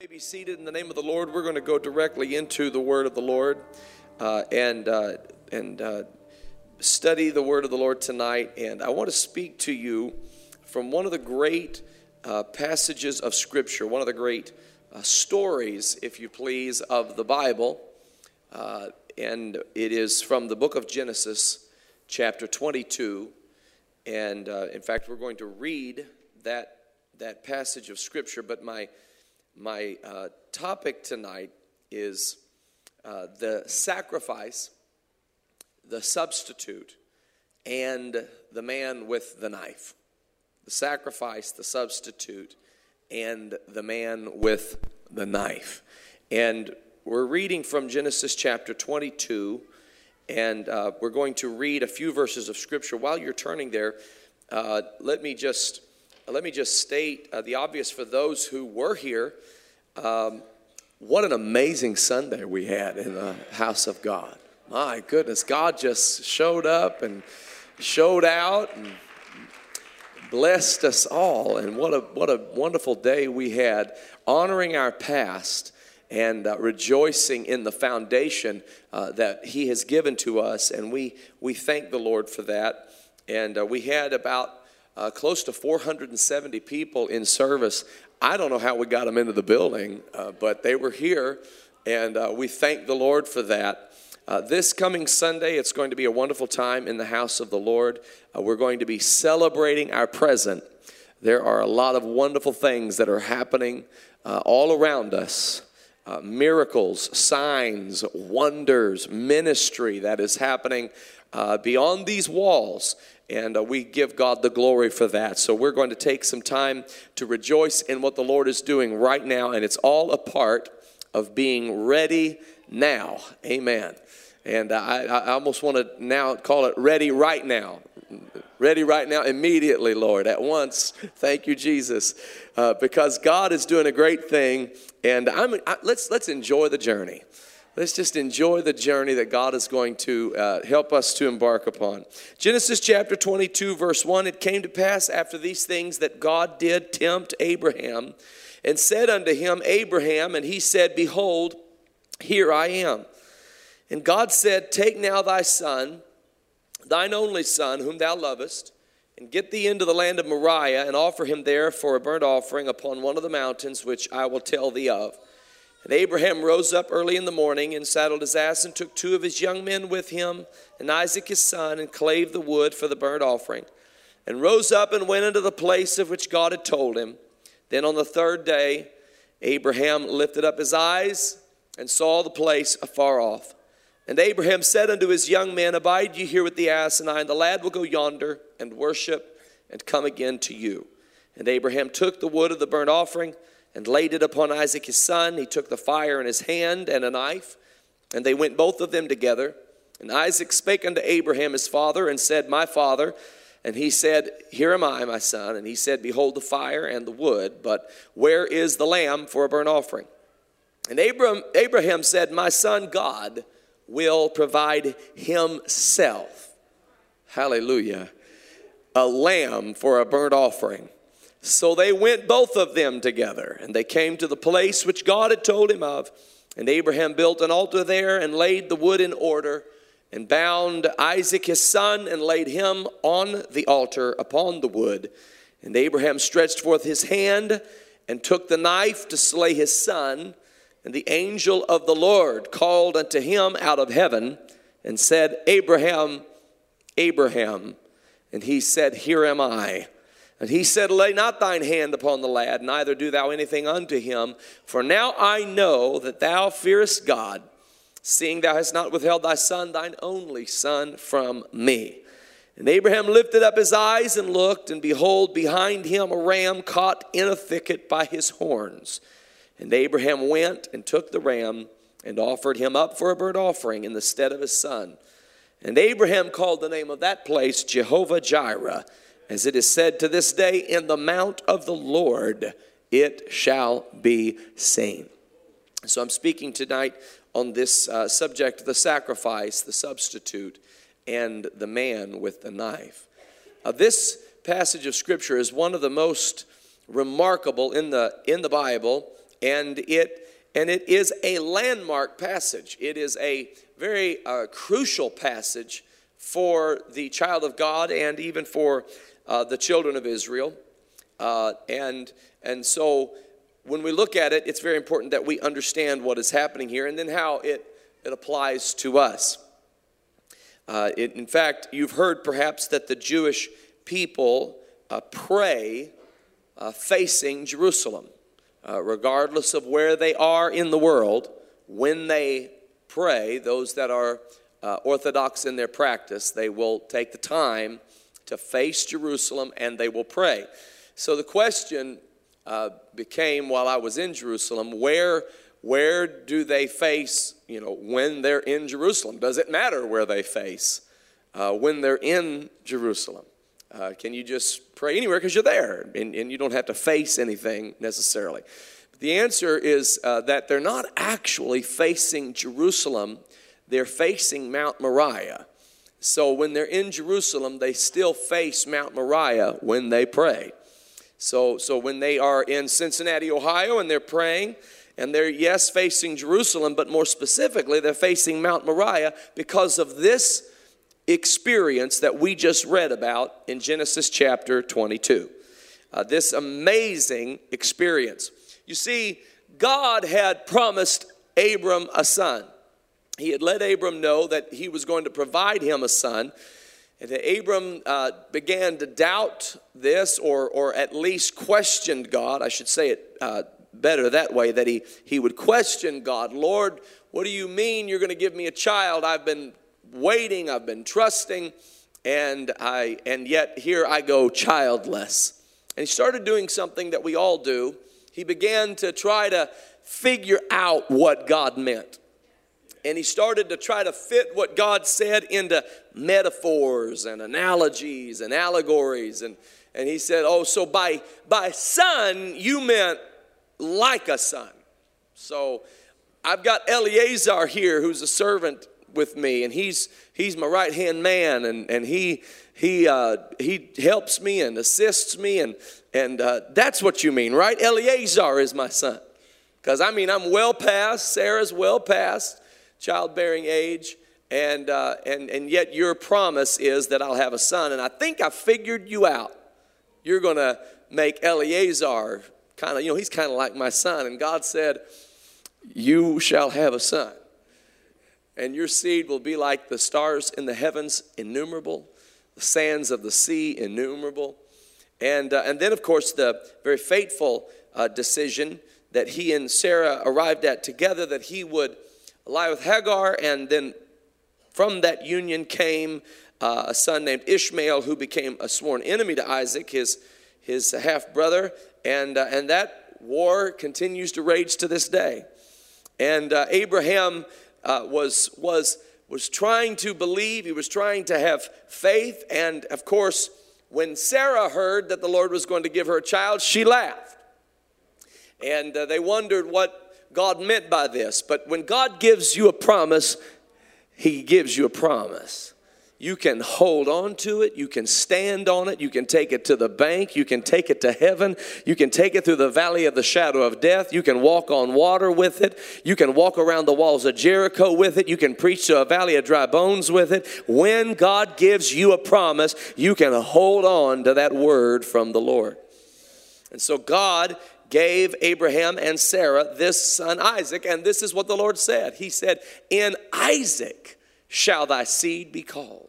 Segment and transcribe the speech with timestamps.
[0.00, 1.34] may be seated in the name of the Lord.
[1.34, 3.58] We're going to go directly into the word of the Lord
[4.20, 5.14] uh, and uh,
[5.50, 6.02] and uh,
[6.78, 8.52] study the word of the Lord tonight.
[8.56, 10.14] And I want to speak to you
[10.64, 11.82] from one of the great
[12.22, 14.52] uh, passages of Scripture, one of the great
[14.92, 17.80] uh, stories, if you please, of the Bible.
[18.52, 21.66] Uh, and it is from the book of Genesis,
[22.06, 23.30] chapter 22.
[24.06, 26.06] And in fact, we're going to read
[26.44, 26.76] that
[27.18, 28.44] that passage of Scripture.
[28.44, 28.88] But my
[29.58, 31.50] my uh, topic tonight
[31.90, 32.36] is
[33.04, 34.70] uh, the sacrifice,
[35.88, 36.96] the substitute,
[37.66, 39.94] and the man with the knife.
[40.64, 42.54] The sacrifice, the substitute,
[43.10, 44.76] and the man with
[45.10, 45.82] the knife.
[46.30, 49.60] And we're reading from Genesis chapter 22,
[50.28, 52.96] and uh, we're going to read a few verses of Scripture.
[52.96, 53.94] While you're turning there,
[54.52, 55.80] uh, let me just
[56.30, 59.34] let me just state uh, the obvious for those who were here.
[59.96, 60.42] Um,
[60.98, 64.36] what an amazing Sunday we had in the house of God.
[64.68, 67.22] My goodness, God just showed up and
[67.78, 68.92] showed out and
[70.30, 71.56] blessed us all.
[71.56, 73.92] And what a, what a wonderful day we had,
[74.26, 75.72] honoring our past
[76.10, 80.70] and uh, rejoicing in the foundation uh, that He has given to us.
[80.70, 82.90] And we, we thank the Lord for that.
[83.28, 84.57] And uh, we had about
[84.98, 87.84] uh, close to 470 people in service.
[88.20, 91.38] I don't know how we got them into the building, uh, but they were here,
[91.86, 93.92] and uh, we thank the Lord for that.
[94.26, 97.48] Uh, this coming Sunday, it's going to be a wonderful time in the house of
[97.48, 98.00] the Lord.
[98.36, 100.64] Uh, we're going to be celebrating our present.
[101.22, 103.84] There are a lot of wonderful things that are happening
[104.24, 105.62] uh, all around us.
[106.06, 110.88] Uh, miracles, signs, wonders, ministry that is happening
[111.32, 112.96] uh, beyond these walls.
[113.30, 115.38] And uh, we give God the glory for that.
[115.38, 116.84] So we're going to take some time
[117.16, 119.50] to rejoice in what the Lord is doing right now.
[119.52, 120.70] And it's all a part
[121.12, 122.38] of being ready
[122.70, 123.18] now.
[123.44, 123.94] Amen.
[124.44, 127.80] And I, I almost want to now call it ready right now.
[128.58, 130.92] Ready right now, immediately, Lord, at once.
[131.16, 132.14] Thank you, Jesus,
[132.56, 134.70] uh, because God is doing a great thing,
[135.04, 135.54] and I'm.
[135.64, 137.22] I, let's let's enjoy the journey
[137.78, 141.68] let's just enjoy the journey that God is going to uh, help us to embark
[141.68, 142.04] upon.
[142.36, 146.92] Genesis chapter 22, verse 1 It came to pass after these things that God did
[146.92, 148.14] tempt Abraham
[148.64, 151.54] and said unto him, Abraham, and he said, Behold,
[152.18, 153.06] here I am.
[153.88, 156.02] And God said, Take now thy son,
[156.84, 158.72] thine only son, whom thou lovest,
[159.16, 162.24] and get thee into the land of Moriah, and offer him there for a burnt
[162.24, 165.16] offering upon one of the mountains which I will tell thee of.
[165.88, 169.14] And Abraham rose up early in the morning and saddled his ass and took two
[169.14, 170.44] of his young men with him
[170.78, 173.64] and Isaac his son and clave the wood for the burnt offering
[174.26, 177.14] and rose up and went into the place of which God had told him.
[177.70, 178.88] Then on the third day,
[179.40, 181.38] Abraham lifted up his eyes
[181.78, 183.54] and saw the place afar off.
[184.06, 187.20] And Abraham said unto his young men, Abide ye here with the ass, and I
[187.20, 189.40] and the lad will go yonder and worship
[189.70, 190.86] and come again to you.
[191.34, 193.34] And Abraham took the wood of the burnt offering
[193.78, 195.38] and laid it upon Isaac his son.
[195.38, 197.56] He took the fire in his hand and a knife,
[198.12, 199.54] and they went both of them together.
[200.00, 203.14] And Isaac spake unto Abraham his father and said, My father.
[203.64, 205.54] And he said, Here am I, my son.
[205.54, 209.44] And he said, Behold the fire and the wood, but where is the lamb for
[209.44, 210.08] a burnt offering?
[210.90, 213.44] And Abraham, Abraham said, My son God
[213.86, 216.50] will provide himself,
[217.28, 218.10] hallelujah,
[218.96, 220.88] a lamb for a burnt offering.
[221.40, 225.30] So they went both of them together, and they came to the place which God
[225.30, 226.10] had told him of.
[226.56, 229.64] And Abraham built an altar there and laid the wood in order,
[230.10, 235.10] and bound Isaac his son, and laid him on the altar upon the wood.
[235.62, 237.60] And Abraham stretched forth his hand
[238.08, 240.34] and took the knife to slay his son.
[240.84, 244.38] And the angel of the Lord called unto him out of heaven
[244.84, 246.22] and said, Abraham,
[246.96, 247.76] Abraham.
[248.32, 249.88] And he said, Here am I.
[250.40, 253.98] And he said, Lay not thine hand upon the lad, neither do thou anything unto
[253.98, 254.34] him.
[254.64, 257.42] For now I know that thou fearest God,
[258.02, 261.98] seeing thou hast not withheld thy son, thine only son, from me.
[262.56, 267.04] And Abraham lifted up his eyes and looked, and behold, behind him a ram caught
[267.12, 269.00] in a thicket by his horns.
[269.58, 271.66] And Abraham went and took the ram
[272.04, 274.98] and offered him up for a burnt offering in the stead of his son.
[275.62, 278.84] And Abraham called the name of that place Jehovah Jireh
[279.28, 282.54] as it is said to this day, in the mount of the Lord
[282.90, 285.08] it shall be seen.
[285.84, 286.94] So I'm speaking tonight
[287.34, 290.58] on this uh, subject the sacrifice, the substitute,
[291.06, 293.06] and the man with the knife.
[293.64, 296.46] Uh, this passage of Scripture is one of the most
[296.88, 299.10] remarkable in the, in the Bible.
[299.42, 300.24] and it
[300.54, 302.76] and it is a landmark passage.
[302.80, 305.84] It is a very uh, crucial passage
[306.16, 308.84] for the child of God and even for
[309.28, 310.52] uh, the children of Israel.
[311.20, 313.12] Uh, and, and so
[313.64, 316.86] when we look at it, it's very important that we understand what is happening here
[316.86, 317.64] and then how it,
[318.04, 319.38] it applies to us.
[320.66, 323.48] Uh, it, in fact, you've heard perhaps that the Jewish
[323.84, 324.56] people
[324.90, 325.90] uh, pray
[326.56, 328.06] uh, facing Jerusalem.
[328.68, 331.28] Uh, regardless of where they are in the world,
[331.68, 332.50] when they
[332.88, 334.20] pray, those that are
[334.62, 337.80] uh, orthodox in their practice, they will take the time
[338.28, 340.46] to face Jerusalem and they will pray.
[340.94, 341.98] So the question
[342.46, 345.24] uh, became while I was in Jerusalem, where
[345.60, 347.34] where do they face?
[347.48, 350.82] You know, when they're in Jerusalem, does it matter where they face
[351.34, 353.24] uh, when they're in Jerusalem?
[353.70, 356.74] Uh, can you just pray anywhere because you're there and, and, you don't have to
[356.74, 358.40] face anything necessarily?
[358.92, 363.18] But the answer is uh, that they're not actually facing Jerusalem,
[363.66, 365.46] they're facing Mount Moriah.
[366.00, 370.52] So when they're in Jerusalem, they still face Mount Moriah when they pray.
[371.18, 374.54] So, so when they are in Cincinnati, Ohio, and they're praying,
[374.96, 380.48] and they're, yes, facing Jerusalem, but more specifically, they're facing Mount Moriah because of this
[381.08, 385.30] experience that we just read about in Genesis chapter 22.
[385.92, 388.30] Uh, this amazing experience.
[388.66, 389.20] You see,
[389.56, 391.06] God had promised
[391.36, 392.44] Abram a son.
[393.18, 396.32] He had let Abram know that he was going to provide him a son.
[397.00, 402.42] And Abram uh, began to doubt this, or, or at least questioned God.
[402.42, 403.42] I should say it uh,
[403.72, 406.32] better that way that he, he would question God.
[406.32, 406.80] Lord,
[407.10, 409.04] what do you mean you're going to give me a child?
[409.04, 409.52] I've been
[409.92, 411.52] waiting, I've been trusting,
[412.04, 415.42] and I and yet here I go childless.
[415.76, 417.76] And he started doing something that we all do.
[418.12, 419.48] He began to try to
[419.82, 421.98] figure out what God meant.
[422.88, 425.64] And he started to try to fit what God said into
[425.94, 429.22] metaphors and analogies and allegories.
[429.22, 429.36] And,
[429.74, 432.98] and he said, Oh, so by, by son, you meant
[433.58, 434.50] like a son.
[435.14, 435.64] So
[436.24, 441.02] I've got Eleazar here, who's a servant with me, and he's he's my right hand
[441.02, 442.22] man, and and he
[442.54, 445.54] he uh, he helps me and assists me, and
[445.92, 447.60] and uh, that's what you mean, right?
[447.60, 449.00] Eleazar is my son,
[449.60, 452.37] because I mean I'm well past Sarah's well past
[452.78, 453.96] childbearing age,
[454.30, 457.88] and uh, and and yet your promise is that I'll have a son, and I
[457.88, 459.32] think I figured you out.
[460.02, 460.58] You're gonna
[460.90, 462.22] make Eleazar
[462.56, 464.78] kind of you know he's kind of like my son, and God said,
[465.74, 467.12] "You shall have a son."
[468.38, 471.88] and your seed will be like the stars in the heavens, innumerable,
[472.36, 474.36] the sands of the sea, innumerable.
[475.00, 478.60] And, uh, and then, of course, the very fateful uh, decision
[478.92, 481.76] that he and Sarah arrived at together that he would
[482.28, 483.74] lie with Hagar, and then
[484.52, 486.02] from that union came
[486.40, 489.98] uh, a son named Ishmael who became a sworn enemy to Isaac, his,
[490.40, 491.52] his half brother.
[491.84, 495.24] And, uh, and that war continues to rage to this day.
[495.98, 497.24] And uh, Abraham
[497.64, 498.78] uh, was, was,
[499.08, 502.22] was trying to believe, he was trying to have faith.
[502.30, 503.30] And of course,
[503.68, 507.16] when Sarah heard that the Lord was going to give her a child, she laughed.
[508.44, 511.22] And uh, they wondered what God meant by this.
[511.22, 513.16] But when God gives you a promise,
[513.94, 515.54] He gives you a promise.
[516.00, 517.56] You can hold on to it.
[517.56, 518.80] You can stand on it.
[518.80, 520.14] You can take it to the bank.
[520.14, 521.36] You can take it to heaven.
[521.66, 523.92] You can take it through the valley of the shadow of death.
[523.92, 525.58] You can walk on water with it.
[525.84, 528.06] You can walk around the walls of Jericho with it.
[528.06, 530.28] You can preach to a valley of dry bones with it.
[530.46, 535.20] When God gives you a promise, you can hold on to that word from the
[535.20, 535.56] Lord.
[536.52, 537.36] And so God
[537.70, 541.94] gave Abraham and Sarah this son Isaac, and this is what the Lord said.
[541.94, 543.98] He said, In Isaac
[544.28, 545.88] shall thy seed be called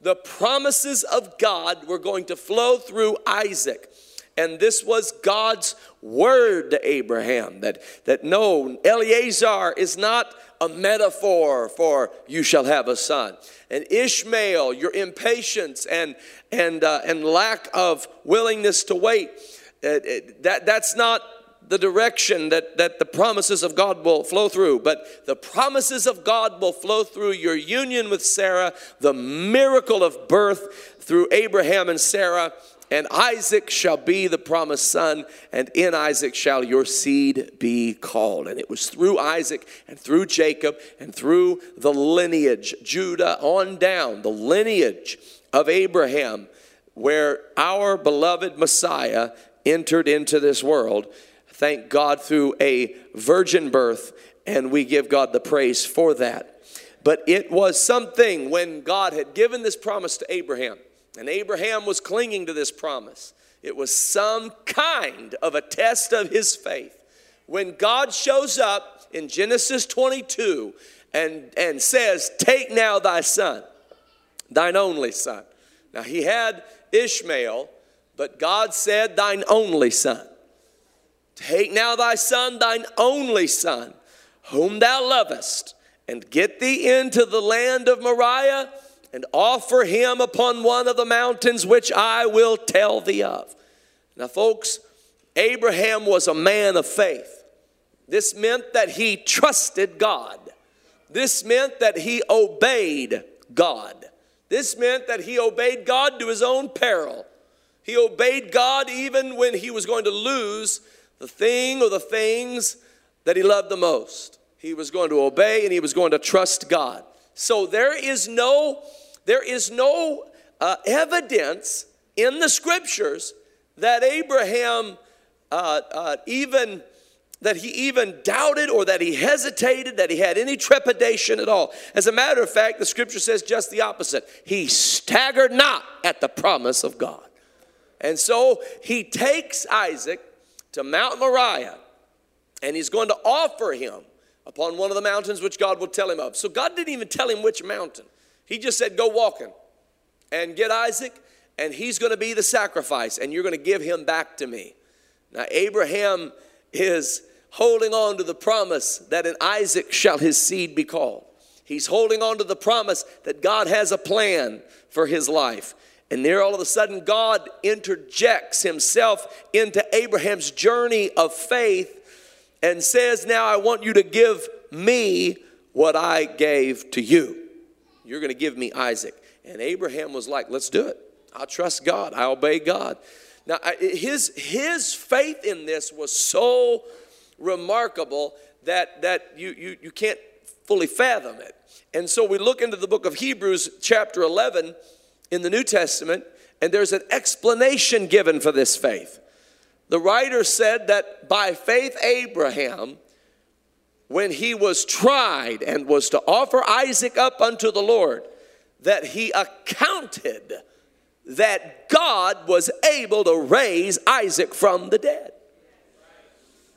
[0.00, 3.92] the promises of God were going to flow through Isaac.
[4.36, 11.68] And this was God's word to Abraham that, that no, Eleazar is not a metaphor
[11.68, 13.36] for you shall have a son.
[13.70, 16.16] And Ishmael, your impatience and,
[16.50, 19.30] and, uh, and lack of willingness to wait,
[19.82, 19.98] uh,
[20.40, 21.22] that, that's not
[21.66, 26.24] the direction that, that the promises of God will flow through, but the promises of
[26.24, 32.00] God will flow through your union with Sarah, the miracle of birth through Abraham and
[32.00, 32.52] Sarah,
[32.90, 38.48] and Isaac shall be the promised son, and in Isaac shall your seed be called.
[38.48, 44.22] And it was through Isaac and through Jacob and through the lineage, Judah on down,
[44.22, 45.18] the lineage
[45.52, 46.48] of Abraham,
[46.94, 49.30] where our beloved Messiah
[49.70, 51.06] entered into this world
[51.60, 54.12] thank God, through a virgin birth,
[54.46, 56.62] and we give God the praise for that.
[57.04, 60.78] But it was something when God had given this promise to Abraham,
[61.18, 63.34] and Abraham was clinging to this promise.
[63.62, 66.96] It was some kind of a test of his faith.
[67.44, 70.72] When God shows up in Genesis 22
[71.12, 73.64] and, and says, Take now thy son,
[74.50, 75.44] thine only son.
[75.92, 77.68] Now he had Ishmael,
[78.20, 80.20] but God said, Thine only son.
[81.36, 83.94] Take now thy son, thine only son,
[84.48, 85.74] whom thou lovest,
[86.06, 88.68] and get thee into the land of Moriah
[89.14, 93.54] and offer him upon one of the mountains which I will tell thee of.
[94.16, 94.80] Now, folks,
[95.34, 97.42] Abraham was a man of faith.
[98.06, 100.38] This meant that he trusted God.
[101.08, 103.24] This meant that he obeyed
[103.54, 103.94] God.
[104.50, 107.24] This meant that he obeyed God to his own peril.
[107.90, 110.80] He obeyed God even when he was going to lose
[111.18, 112.76] the thing or the things
[113.24, 114.38] that he loved the most.
[114.58, 117.02] He was going to obey and he was going to trust God.
[117.34, 118.84] So there is no
[119.24, 120.24] there is no
[120.60, 123.34] uh, evidence in the scriptures
[123.78, 124.96] that Abraham
[125.50, 126.84] uh, uh, even
[127.42, 131.72] that he even doubted or that he hesitated, that he had any trepidation at all.
[131.96, 134.28] As a matter of fact, the scripture says just the opposite.
[134.44, 137.29] He staggered not at the promise of God.
[138.00, 140.20] And so he takes Isaac
[140.72, 141.78] to Mount Moriah
[142.62, 144.02] and he's going to offer him
[144.46, 146.36] upon one of the mountains which God will tell him of.
[146.36, 148.06] So God didn't even tell him which mountain.
[148.44, 149.52] He just said, Go walking
[150.32, 151.14] and get Isaac,
[151.58, 154.46] and he's going to be the sacrifice, and you're going to give him back to
[154.46, 154.74] me.
[155.32, 156.32] Now, Abraham
[156.72, 161.24] is holding on to the promise that in Isaac shall his seed be called.
[161.64, 165.74] He's holding on to the promise that God has a plan for his life.
[166.10, 171.96] And there, all of a sudden, God interjects himself into Abraham's journey of faith
[172.62, 175.36] and says, Now I want you to give me
[175.72, 177.36] what I gave to you.
[178.04, 179.14] You're going to give me Isaac.
[179.44, 180.98] And Abraham was like, Let's do it.
[181.34, 182.96] I trust God, I obey God.
[183.46, 186.84] Now, his, his faith in this was so
[187.38, 190.18] remarkable that, that you, you, you can't
[190.64, 191.54] fully fathom it.
[191.94, 194.74] And so we look into the book of Hebrews, chapter 11,
[195.30, 196.24] in the New Testament,
[196.60, 199.18] and there's an explanation given for this faith.
[199.88, 202.98] The writer said that by faith, Abraham,
[204.08, 208.24] when he was tried and was to offer Isaac up unto the Lord,
[208.82, 210.52] that he accounted
[211.26, 215.32] that God was able to raise Isaac from the dead.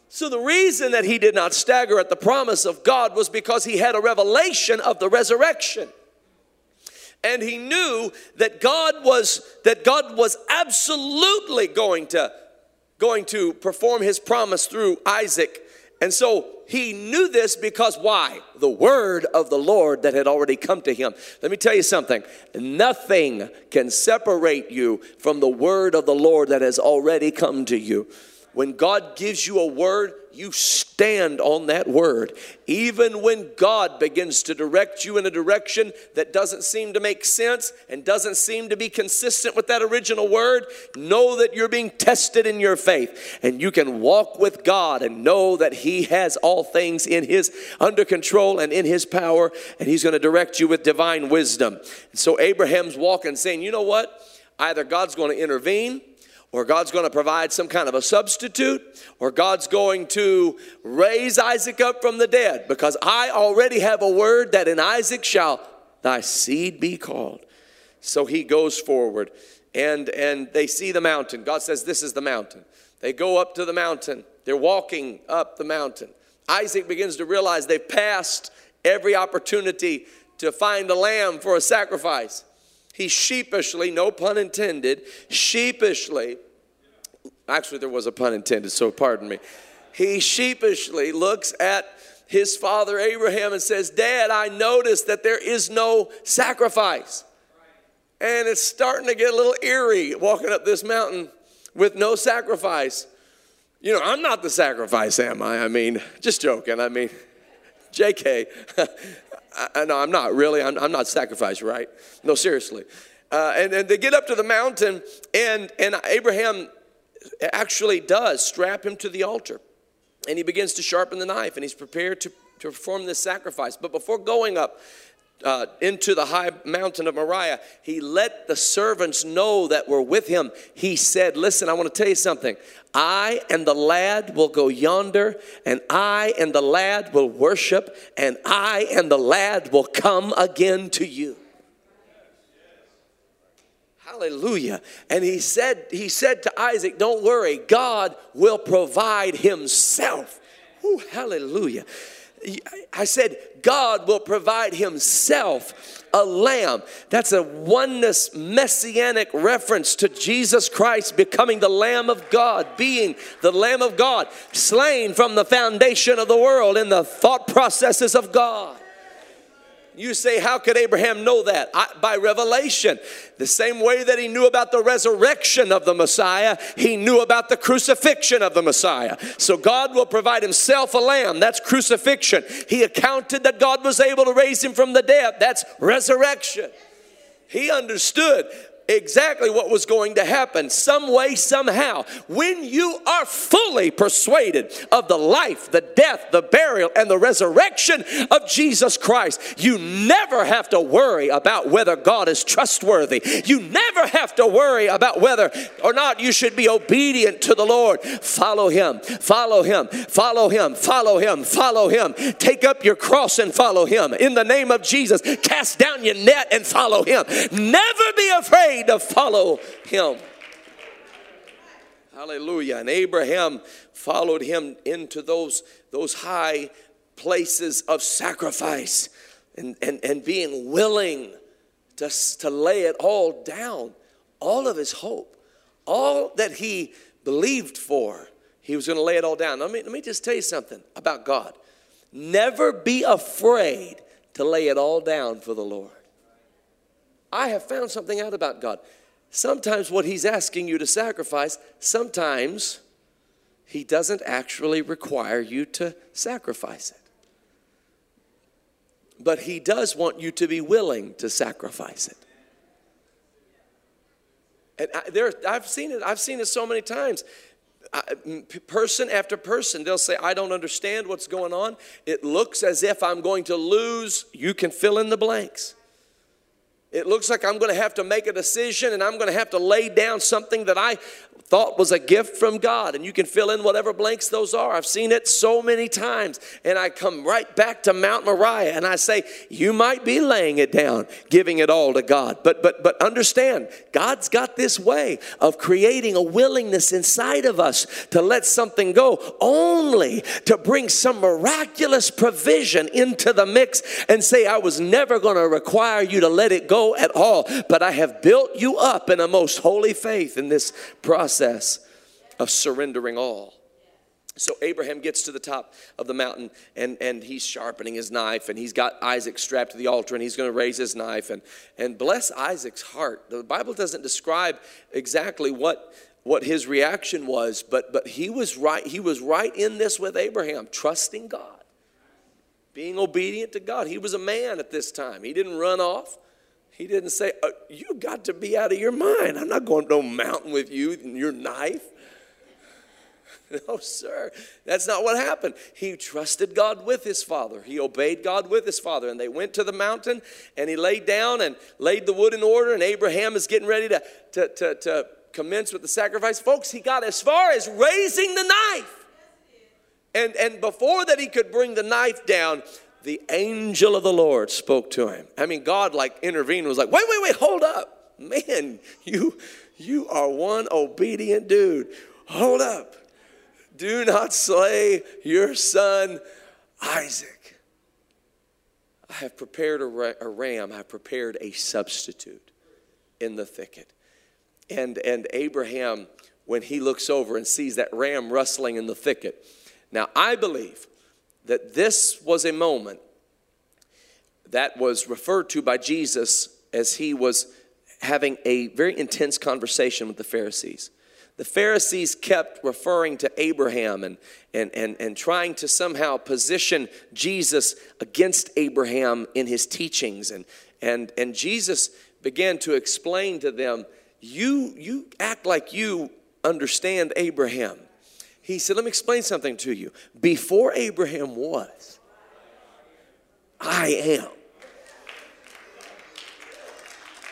[0.10, 3.64] So, the reason that he did not stagger at the promise of God was because
[3.64, 5.90] he had a revelation of the resurrection.
[7.24, 12.32] And he knew that God was that God was absolutely going to
[13.00, 15.62] going to perform his promise through Isaac.
[16.02, 18.40] And so he knew this because why?
[18.58, 21.14] The word of the Lord that had already come to him.
[21.42, 22.24] Let me tell you something.
[22.56, 27.78] Nothing can separate you from the word of the Lord that has already come to
[27.78, 28.08] you.
[28.54, 32.34] When God gives you a word, you stand on that word.
[32.68, 37.26] Even when God begins to direct you in a direction that doesn't seem to make
[37.26, 41.90] sense and doesn't seem to be consistent with that original word, know that you're being
[41.92, 46.38] tested in your faith and you can walk with God and know that he has
[46.38, 50.60] all things in his under control and in his power and he's going to direct
[50.60, 51.76] you with divine wisdom.
[52.12, 54.22] And so Abraham's walking saying, "You know what?
[54.60, 56.02] Either God's going to intervene
[56.54, 58.82] or God's going to provide some kind of a substitute,
[59.20, 64.10] or God's going to raise Isaac up from the dead, because I already have a
[64.10, 65.60] word that in Isaac shall
[66.04, 67.44] thy seed be called.
[68.02, 69.32] So he goes forward,
[69.74, 71.44] and, and they see the mountain.
[71.44, 72.64] God says, This is the mountain.
[73.00, 76.10] They go up to the mountain, they're walking up the mountain.
[76.48, 78.52] Isaac begins to realize they've passed
[78.86, 80.06] every opportunity
[80.38, 82.44] to find a lamb for a sacrifice
[82.94, 86.38] he sheepishly, no pun intended, sheepishly,
[87.50, 89.40] actually, there was a pun intended, so pardon me.
[89.94, 91.86] He sheepishly looks at
[92.28, 97.24] his father Abraham and says, Dad, I noticed that there is no sacrifice.
[98.22, 101.30] And it's starting to get a little eerie walking up this mountain
[101.76, 103.08] with no sacrifice.
[103.82, 105.60] You know, I'm not the sacrifice, am I?
[105.60, 106.80] I mean, just joking.
[106.80, 107.10] I mean,
[107.92, 108.46] JK.
[109.56, 110.62] I, no, I'm not really.
[110.62, 111.88] I'm, I'm not sacrificed, right?
[112.24, 112.84] No, seriously.
[113.32, 115.02] Uh, and, and they get up to the mountain,
[115.34, 116.70] and, and Abraham
[117.52, 119.60] actually does strap him to the altar.
[120.28, 123.76] And he begins to sharpen the knife, and he's prepared to, to perform this sacrifice.
[123.76, 124.80] But before going up,
[125.44, 130.28] uh, into the high mountain of Moriah, he let the servants know that were with
[130.28, 130.52] him.
[130.74, 132.56] He said, Listen, I want to tell you something.
[132.94, 138.38] I and the lad will go yonder, and I and the lad will worship, and
[138.46, 141.36] I and the lad will come again to you.
[144.14, 144.82] Hallelujah.
[145.10, 150.40] And he said, he said to Isaac, Don't worry, God will provide himself.
[150.86, 151.86] Ooh, hallelujah.
[152.92, 156.84] I said, God will provide Himself a lamb.
[157.10, 163.52] That's a oneness messianic reference to Jesus Christ becoming the Lamb of God, being the
[163.52, 168.32] Lamb of God, slain from the foundation of the world in the thought processes of
[168.32, 168.78] God.
[169.96, 171.70] You say, How could Abraham know that?
[171.74, 173.00] I, by revelation.
[173.38, 177.50] The same way that he knew about the resurrection of the Messiah, he knew about
[177.50, 179.18] the crucifixion of the Messiah.
[179.38, 181.40] So God will provide himself a lamb.
[181.40, 182.44] That's crucifixion.
[182.68, 185.36] He accounted that God was able to raise him from the dead.
[185.40, 186.72] That's resurrection.
[187.48, 188.46] He understood
[188.88, 192.04] exactly what was going to happen, some way, somehow.
[192.28, 198.04] When you are fully persuaded of the life, the death, the burial, and the resurrection
[198.30, 203.22] of Jesus Christ, you never have to worry about whether God is trustworthy.
[203.46, 205.52] You never have to worry about whether
[205.84, 208.02] or not you should be obedient to the Lord.
[208.02, 212.14] Follow Him, follow Him, follow Him, follow Him, follow Him.
[212.34, 214.14] Take up your cross and follow Him.
[214.14, 217.24] In the name of Jesus, cast down your net and follow Him.
[217.52, 220.18] Never be afraid afraid to follow him.
[222.14, 222.78] Hallelujah.
[222.78, 223.62] And Abraham
[223.94, 226.70] followed him into those, those high
[227.16, 229.10] places of sacrifice
[229.58, 231.32] and, and, and being willing
[231.98, 233.94] to, to lay it all down,
[234.40, 235.36] all of his hope,
[235.86, 238.28] all that he believed for.
[238.62, 239.60] He was going to lay it all down.
[239.60, 241.54] Let me, let me just tell you something about God.
[242.12, 243.98] Never be afraid
[244.36, 246.03] to lay it all down for the Lord.
[247.34, 248.80] I have found something out about God.
[249.32, 252.80] Sometimes what He's asking you to sacrifice, sometimes
[253.66, 257.02] He doesn't actually require you to sacrifice it.
[259.20, 262.18] But He does want you to be willing to sacrifice it.
[264.78, 266.04] And I, there, I've seen it.
[266.06, 267.24] I've seen it so many times.
[267.92, 268.02] I,
[268.68, 271.78] person after person, they'll say, "I don't understand what's going on.
[272.06, 275.76] It looks as if I'm going to lose." You can fill in the blanks.
[276.94, 279.38] It looks like I'm going to have to make a decision and I'm going to
[279.38, 280.98] have to lay down something that I
[281.54, 282.96] thought was a gift from God.
[282.96, 284.74] And you can fill in whatever blanks those are.
[284.74, 286.40] I've seen it so many times.
[286.66, 290.58] And I come right back to Mount Moriah and I say, You might be laying
[290.58, 292.40] it down, giving it all to God.
[292.44, 297.86] But but but understand, God's got this way of creating a willingness inside of us
[298.10, 304.48] to let something go, only to bring some miraculous provision into the mix and say,
[304.48, 307.92] I was never going to require you to let it go at all, but I
[307.92, 311.80] have built you up in a most holy faith in this process process
[312.40, 313.54] of surrendering all.
[314.36, 318.50] So Abraham gets to the top of the mountain and, and he's sharpening his knife
[318.50, 321.30] and he's got Isaac strapped to the altar and he's going to raise his knife
[321.30, 321.44] and,
[321.78, 323.30] and bless Isaac's heart.
[323.30, 324.58] The Bible doesn't describe
[324.92, 328.86] exactly what, what his reaction was, but, but he was right.
[328.88, 331.64] He was right in this with Abraham, trusting God,
[332.74, 333.86] being obedient to God.
[333.86, 335.24] He was a man at this time.
[335.24, 336.18] He didn't run off.
[336.78, 339.38] He didn't say, oh, You got to be out of your mind.
[339.38, 341.84] I'm not going to no mountain with you and your knife.
[343.68, 344.32] No, sir.
[344.66, 345.54] That's not what happened.
[345.76, 347.62] He trusted God with his father.
[347.62, 349.10] He obeyed God with his father.
[349.10, 350.24] And they went to the mountain
[350.58, 352.74] and he laid down and laid the wood in order.
[352.74, 356.40] And Abraham is getting ready to, to, to, to commence with the sacrifice.
[356.40, 359.06] Folks, he got as far as raising the knife.
[360.16, 362.64] And, and before that he could bring the knife down,
[363.04, 365.28] the angel of the Lord spoke to him.
[365.38, 368.14] I mean, God like intervened, was like, wait, wait, wait, hold up.
[368.20, 369.38] Man, you
[369.78, 371.88] you are one obedient dude.
[372.28, 372.96] Hold up.
[373.76, 376.20] Do not slay your son
[376.82, 377.60] Isaac.
[379.10, 382.52] I have prepared a, ram, I have prepared a substitute
[383.20, 383.94] in the thicket.
[384.70, 386.08] And, and Abraham,
[386.46, 389.46] when he looks over and sees that ram rustling in the thicket,
[389.92, 390.88] now I believe
[391.46, 393.00] that this was a moment
[394.50, 397.48] that was referred to by Jesus as he was
[398.02, 400.92] having a very intense conversation with the Pharisees.
[401.38, 404.18] The Pharisees kept referring to Abraham and,
[404.54, 410.30] and, and, and trying to somehow position Jesus against Abraham in his teachings.
[410.30, 410.46] And,
[410.82, 411.90] and, and Jesus
[412.22, 413.86] began to explain to them,
[414.22, 416.12] you, you act like you
[416.44, 417.80] understand Abraham
[418.44, 419.92] he said, Let me explain something to you.
[420.20, 422.00] Before Abraham was,
[423.60, 424.28] I am.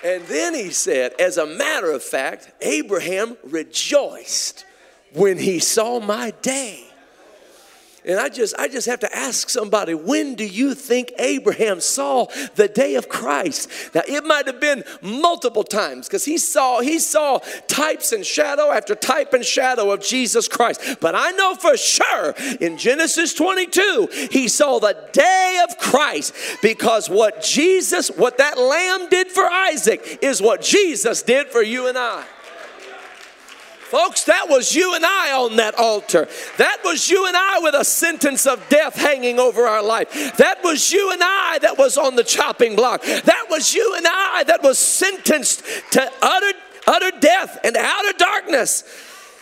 [0.03, 4.65] And then he said, As a matter of fact, Abraham rejoiced
[5.13, 6.90] when he saw my day.
[8.03, 12.25] And I just, I just have to ask somebody, when do you think Abraham saw
[12.55, 13.69] the day of Christ?
[13.93, 18.71] Now it might have been multiple times because he saw, he saw types and shadow
[18.71, 20.97] after type and shadow of Jesus Christ.
[20.99, 26.33] But I know for sure in Genesis 22, he saw the day of Christ
[26.63, 31.87] because what Jesus, what that lamb did for Isaac is what Jesus did for you
[31.87, 32.25] and I.
[33.91, 36.29] Folks, that was you and I on that altar.
[36.55, 40.37] That was you and I with a sentence of death hanging over our life.
[40.37, 43.03] That was you and I that was on the chopping block.
[43.03, 48.85] That was you and I that was sentenced to utter, utter death and outer darkness.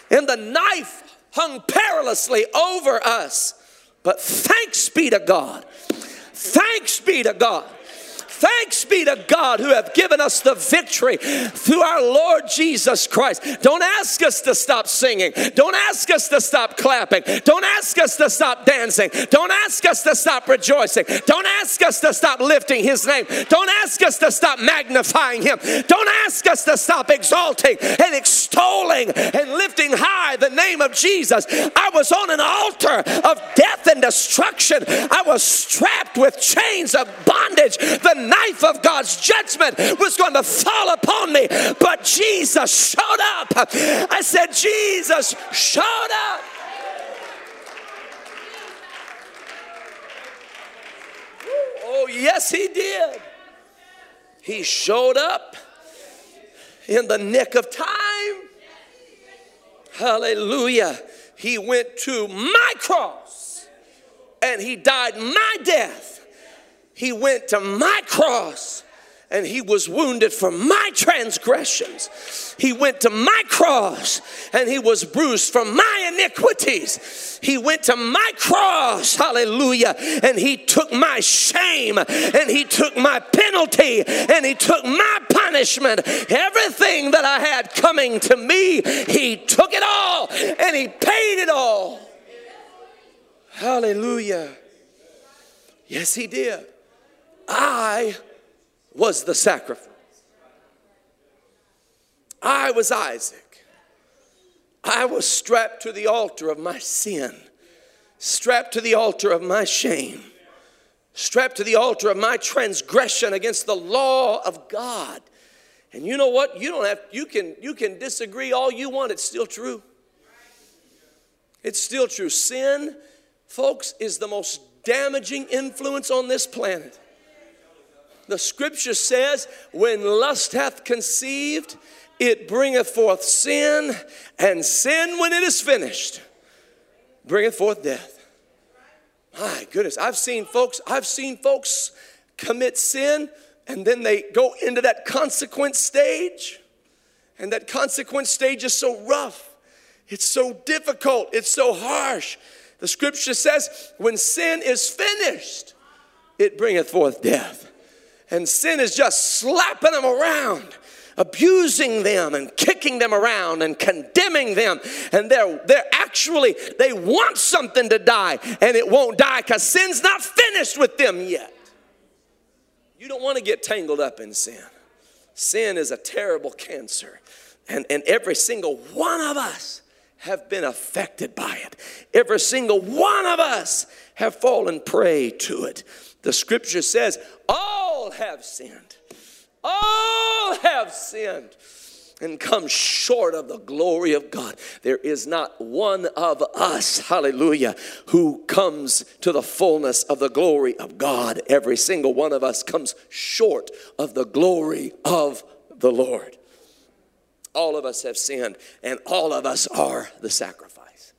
[0.10, 3.54] And the knife hung perilously over us.
[4.02, 5.64] But thanks be to God.
[5.70, 7.70] Thanks be to God
[8.40, 13.44] Thanks be to God who have given us the victory through our Lord Jesus Christ.
[13.62, 15.34] Don't ask us to stop singing.
[15.56, 17.24] Don't ask us to stop clapping.
[17.44, 19.10] Don't ask us to stop dancing.
[19.30, 21.04] Don't ask us to stop rejoicing.
[21.26, 23.26] Don't ask us to stop lifting his name.
[23.50, 25.60] Don't ask us to stop magnifying him.
[25.88, 31.46] Don't ask us to stop exalting and extolling and lifting high the name of Jesus.
[31.50, 34.86] I was on an altar of death and destruction.
[34.88, 37.78] I was strapped with chains of bondage.
[37.78, 41.48] The knife of God's judgment was going to fall upon me.
[41.80, 43.54] But Jesus showed up.
[43.56, 46.42] I said, Jesus showed up.
[51.92, 53.22] Oh, yes, he did.
[54.42, 55.56] He showed up
[56.88, 58.50] in the nick of time.
[59.94, 60.98] Hallelujah.
[61.36, 63.68] He went to my cross
[64.42, 66.19] and he died my death
[67.00, 68.84] he went to my cross
[69.32, 72.56] and he was wounded for my transgressions.
[72.60, 74.20] He went to my cross
[74.52, 77.40] and he was bruised for my iniquities.
[77.42, 83.22] He went to my cross, hallelujah, and he took my shame and he took my
[83.22, 86.02] penalty and he took my punishment.
[86.30, 91.50] Everything that I had coming to me, he took it all and he paid it
[91.50, 91.98] all.
[93.52, 94.50] Hallelujah.
[95.88, 96.66] Yes, he did.
[97.50, 98.16] I
[98.94, 99.88] was the sacrifice.
[102.42, 103.66] I was Isaac.
[104.84, 107.36] I was strapped to the altar of my sin,
[108.18, 110.24] strapped to the altar of my shame,
[111.14, 115.22] strapped to the altar of my transgression against the law of God.
[115.92, 116.62] And you know what?
[116.62, 119.82] You don't have you can you can disagree all you want, it's still true.
[121.62, 122.30] It's still true.
[122.30, 122.96] Sin,
[123.48, 126.98] folks, is the most damaging influence on this planet.
[128.30, 131.78] The scripture says, when lust hath conceived,
[132.20, 133.96] it bringeth forth sin,
[134.38, 136.22] and sin, when it is finished,
[137.26, 138.24] bringeth forth death.
[139.40, 141.92] My goodness, I've seen folks, I've seen folks
[142.38, 143.30] commit sin
[143.68, 146.60] and then they go into that consequence stage.
[147.38, 149.56] And that consequence stage is so rough,
[150.08, 152.38] it's so difficult, it's so harsh.
[152.80, 155.74] The scripture says, when sin is finished,
[156.38, 157.69] it bringeth forth death
[158.32, 160.76] and sin is just slapping them around
[161.20, 164.80] abusing them and kicking them around and condemning them.
[165.12, 170.02] And they're they're actually they want something to die and it won't die because sin's
[170.02, 171.54] not finished with them yet.
[172.98, 174.64] You don't want to get tangled up in sin.
[175.34, 177.20] Sin is a terrible cancer
[177.68, 179.82] and and every single one of us
[180.20, 181.76] have been affected by it.
[182.14, 185.84] Every single one of us have fallen prey to it.
[186.24, 188.98] The scripture says, All have sinned.
[189.64, 191.56] All have sinned
[192.22, 194.56] and come short of the glory of God.
[194.82, 197.76] There is not one of us, hallelujah,
[198.08, 201.42] who comes to the fullness of the glory of God.
[201.48, 206.38] Every single one of us comes short of the glory of the Lord.
[207.56, 211.14] All of us have sinned, and all of us are the sacrifice.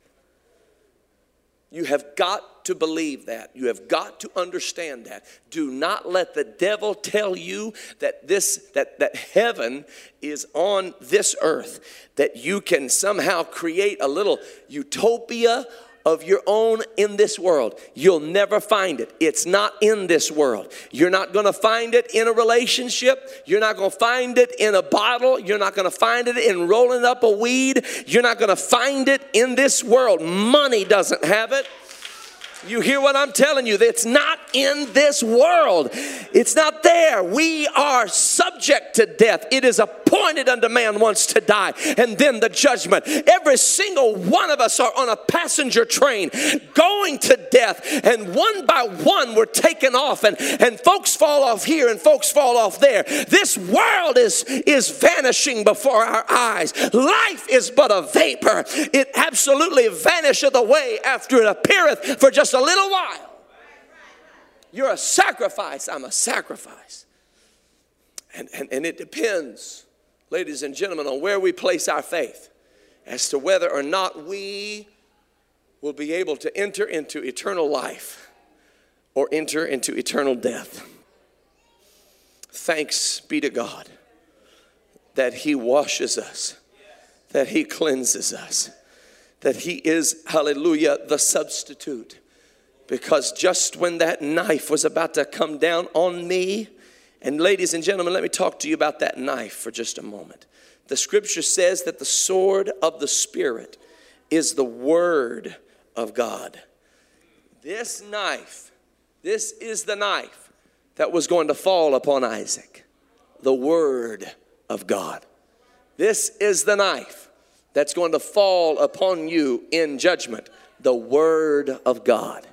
[1.71, 3.51] You have got to believe that.
[3.55, 5.23] You have got to understand that.
[5.49, 9.85] Do not let the devil tell you that this that that heaven
[10.21, 15.65] is on this earth that you can somehow create a little utopia
[16.05, 17.79] of your own in this world.
[17.93, 19.13] You'll never find it.
[19.19, 20.71] It's not in this world.
[20.91, 23.29] You're not going to find it in a relationship.
[23.45, 25.39] You're not going to find it in a bottle.
[25.39, 27.85] You're not going to find it in rolling up a weed.
[28.07, 30.21] You're not going to find it in this world.
[30.21, 31.67] Money doesn't have it.
[32.67, 33.75] You hear what I'm telling you?
[33.81, 35.89] It's not in this world.
[35.91, 37.23] It's not there.
[37.23, 39.45] We are subject to death.
[39.51, 43.07] It is appointed unto man once to die, and then the judgment.
[43.07, 46.29] Every single one of us are on a passenger train
[46.75, 51.65] going to death, and one by one we're taken off, and, and folks fall off
[51.65, 53.03] here and folks fall off there.
[53.03, 56.73] This world is, is vanishing before our eyes.
[56.93, 62.59] Life is but a vapor, it absolutely vanisheth away after it appeareth for just a
[62.59, 63.31] little while.
[64.71, 65.89] You're a sacrifice.
[65.89, 67.05] I'm a sacrifice.
[68.33, 69.85] And, and, and it depends,
[70.29, 72.49] ladies and gentlemen, on where we place our faith
[73.05, 74.87] as to whether or not we
[75.81, 78.29] will be able to enter into eternal life
[79.13, 80.87] or enter into eternal death.
[82.49, 83.89] Thanks be to God
[85.15, 86.57] that He washes us,
[87.31, 88.69] that He cleanses us,
[89.41, 92.20] that He is, hallelujah, the substitute
[92.91, 96.67] because just when that knife was about to come down on me,
[97.21, 100.01] and ladies and gentlemen, let me talk to you about that knife for just a
[100.01, 100.45] moment.
[100.89, 103.77] The scripture says that the sword of the Spirit
[104.29, 105.55] is the word
[105.95, 106.59] of God.
[107.61, 108.73] This knife,
[109.21, 110.51] this is the knife
[110.95, 112.83] that was going to fall upon Isaac,
[113.41, 114.29] the word
[114.69, 115.25] of God.
[115.95, 117.29] This is the knife
[117.71, 120.49] that's going to fall upon you in judgment,
[120.81, 122.47] the word of God.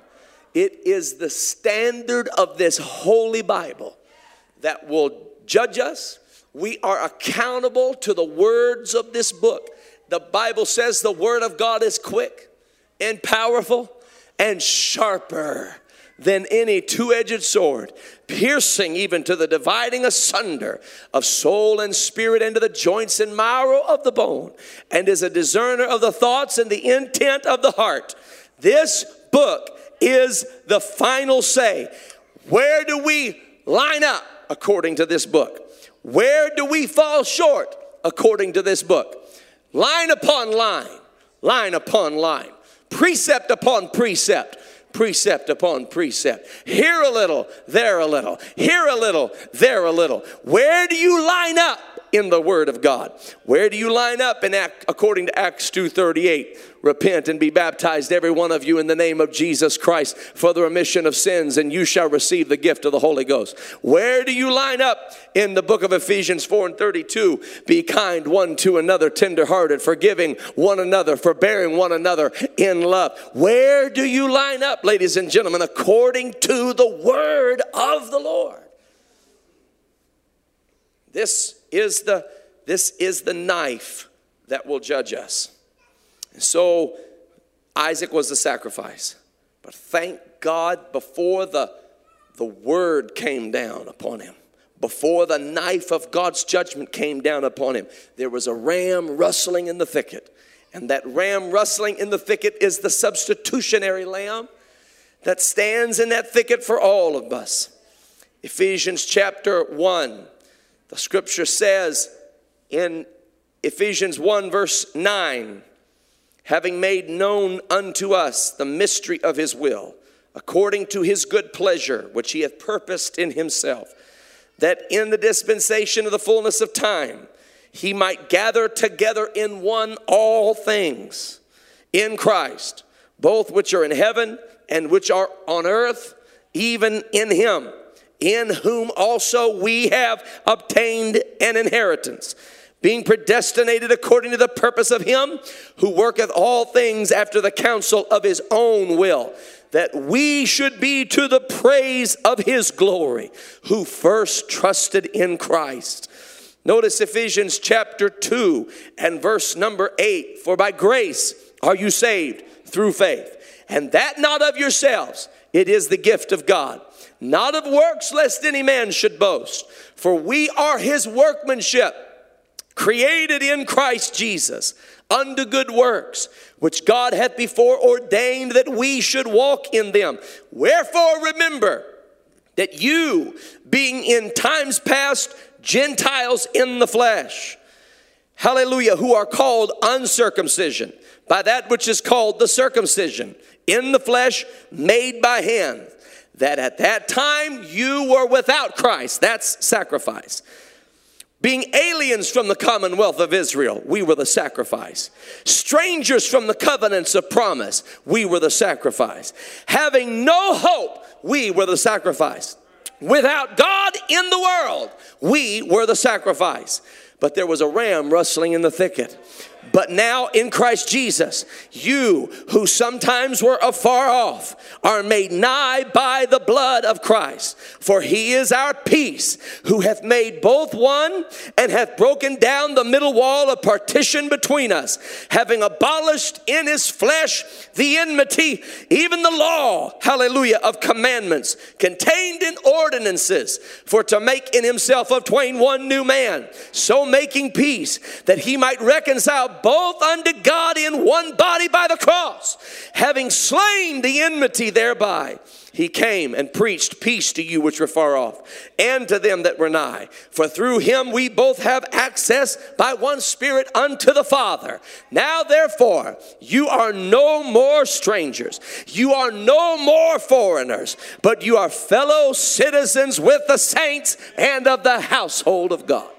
[0.53, 3.97] It is the standard of this holy Bible
[4.61, 5.11] that will
[5.45, 6.19] judge us.
[6.53, 9.69] We are accountable to the words of this book.
[10.09, 12.49] The Bible says the word of God is quick
[12.99, 13.91] and powerful
[14.37, 15.75] and sharper
[16.17, 17.93] than any two edged sword,
[18.27, 20.81] piercing even to the dividing asunder
[21.13, 24.51] of soul and spirit, and the joints and marrow of the bone,
[24.91, 28.15] and is a discerner of the thoughts and the intent of the heart.
[28.59, 31.87] This book is the final say.
[32.49, 35.69] Where do we line up according to this book?
[36.01, 39.15] Where do we fall short according to this book?
[39.73, 40.99] Line upon line,
[41.41, 42.49] line upon line,
[42.89, 44.57] precept upon precept,
[44.93, 46.47] precept upon precept.
[46.65, 50.21] Here a little, there a little, here a little, there a little.
[50.43, 51.79] Where do you line up
[52.11, 53.11] in the word of God?
[53.43, 56.57] Where do you line up in Act, according to Acts 2:38?
[56.81, 60.53] repent and be baptized, every one of you, in the name of Jesus Christ for
[60.53, 63.57] the remission of sins, and you shall receive the gift of the Holy Ghost.
[63.81, 67.41] Where do you line up in the book of Ephesians 4 and 32?
[67.67, 73.17] Be kind one to another, tenderhearted, forgiving one another, forbearing one another in love.
[73.33, 78.63] Where do you line up, ladies and gentlemen, according to the word of the Lord?
[81.11, 82.25] This is the
[82.65, 84.07] this is the knife
[84.47, 85.51] that will judge us.
[86.37, 86.97] So
[87.75, 89.15] Isaac was the sacrifice.
[89.63, 91.71] But thank God before the,
[92.35, 94.35] the word came down upon him,
[94.79, 99.67] before the knife of God's judgment came down upon him, there was a ram rustling
[99.67, 100.35] in the thicket.
[100.73, 104.47] And that ram rustling in the thicket is the substitutionary lamb
[105.23, 107.75] that stands in that thicket for all of us.
[108.43, 110.25] Ephesians chapter 1,
[110.89, 112.09] the scripture says
[112.69, 113.05] in
[113.63, 115.61] Ephesians 1, verse 9,
[116.43, 119.95] having made known unto us the mystery of his will,
[120.35, 123.93] according to his good pleasure, which he hath purposed in himself,
[124.57, 127.27] that in the dispensation of the fullness of time
[127.71, 131.39] he might gather together in one all things
[131.93, 132.83] in Christ,
[133.19, 136.15] both which are in heaven and which are on earth,
[136.53, 137.69] even in him,
[138.19, 142.35] in whom also we have obtained an inheritance
[142.81, 145.39] being predestinated according to the purpose of him
[145.77, 149.33] who worketh all things after the counsel of his own will,
[149.71, 153.31] that we should be to the praise of his glory,
[153.67, 156.09] who first trusted in Christ.
[156.63, 162.93] Notice Ephesians chapter 2 and verse number 8 For by grace are you saved through
[162.93, 166.81] faith, and that not of yourselves, it is the gift of God.
[167.21, 169.69] Not of works, lest any man should boast.
[169.95, 171.93] For we are his workmanship
[172.75, 174.73] created in Christ Jesus
[175.09, 176.29] unto good works,
[176.59, 180.17] which God hath before ordained that we should walk in them.
[180.51, 181.83] Wherefore remember
[182.55, 183.37] that you,
[183.69, 187.57] being in times past Gentiles in the flesh,
[188.35, 190.93] hallelujah, who are called uncircumcision
[191.27, 193.35] by that which is called the circumcision
[193.67, 195.85] in the flesh made by hand,
[196.39, 199.21] that at that time you were without Christ.
[199.21, 200.41] That's sacrifice
[201.41, 205.09] being aliens from the commonwealth of Israel, we were the sacrifice.
[205.45, 209.31] Strangers from the covenants of promise, we were the sacrifice.
[209.67, 212.57] Having no hope we were the sacrifice.
[212.99, 216.81] Without God in the world, we were the sacrifice.
[217.21, 219.17] But there was a ram rustling in the thicket.
[219.71, 226.25] But now in Christ Jesus, you who sometimes were afar off are made nigh by
[226.25, 227.57] the blood of Christ.
[227.57, 231.25] For he is our peace, who hath made both one
[231.57, 234.97] and hath broken down the middle wall of partition between us,
[235.29, 237.43] having abolished in his flesh
[237.75, 244.63] the enmity, even the law, hallelujah, of commandments contained in ordinances, for to make in
[244.63, 250.33] himself of twain one new man, so making peace, that he might reconcile both unto
[250.41, 252.57] God in one body by the cross,
[252.93, 255.39] having slain the enmity thereby.
[255.71, 258.41] He came and preached peace to you which were far off,
[258.77, 260.07] and to them that were nigh.
[260.31, 264.81] For through him we both have access by one Spirit unto the Father.
[265.11, 271.69] Now, therefore, you are no more strangers, you are no more foreigners, but you are
[271.69, 276.11] fellow citizens with the saints and of the household of God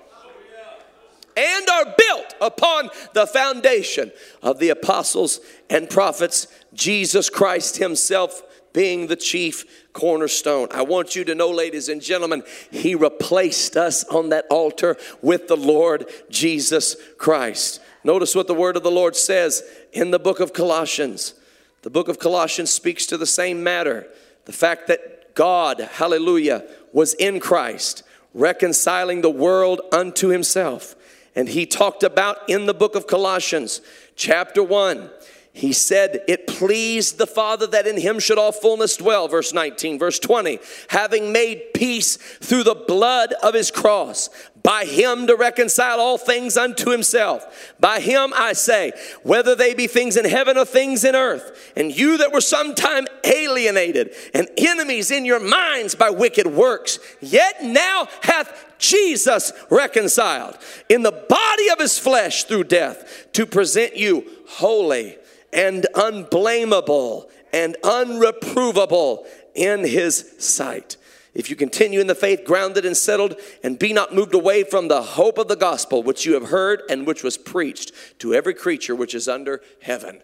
[1.41, 9.07] and are built upon the foundation of the apostles and prophets, Jesus Christ Himself being
[9.07, 10.69] the chief cornerstone.
[10.71, 15.49] I want you to know, ladies and gentlemen, He replaced us on that altar with
[15.49, 17.81] the Lord Jesus Christ.
[18.05, 21.35] Notice what the word of the Lord says in the book of Colossians.
[21.83, 24.07] The book of Colossians speaks to the same matter
[24.45, 28.03] the fact that God, hallelujah, was in Christ,
[28.35, 30.97] reconciling the world unto Himself
[31.35, 33.81] and he talked about in the book of Colossians,
[34.17, 35.11] chapter 1.
[35.53, 39.27] He said, It pleased the Father that in him should all fullness dwell.
[39.27, 44.31] Verse 19, verse 20, having made peace through the blood of his cross,
[44.63, 47.75] by him to reconcile all things unto himself.
[47.81, 51.97] By him I say, whether they be things in heaven or things in earth, and
[51.97, 58.07] you that were sometime alienated and enemies in your minds by wicked works, yet now
[58.23, 65.17] hath Jesus reconciled in the body of his flesh through death to present you holy
[65.53, 70.97] and unblameable and unreprovable in his sight.
[71.33, 74.89] If you continue in the faith, grounded and settled, and be not moved away from
[74.89, 78.55] the hope of the gospel which you have heard and which was preached to every
[78.55, 80.23] creature which is under heaven.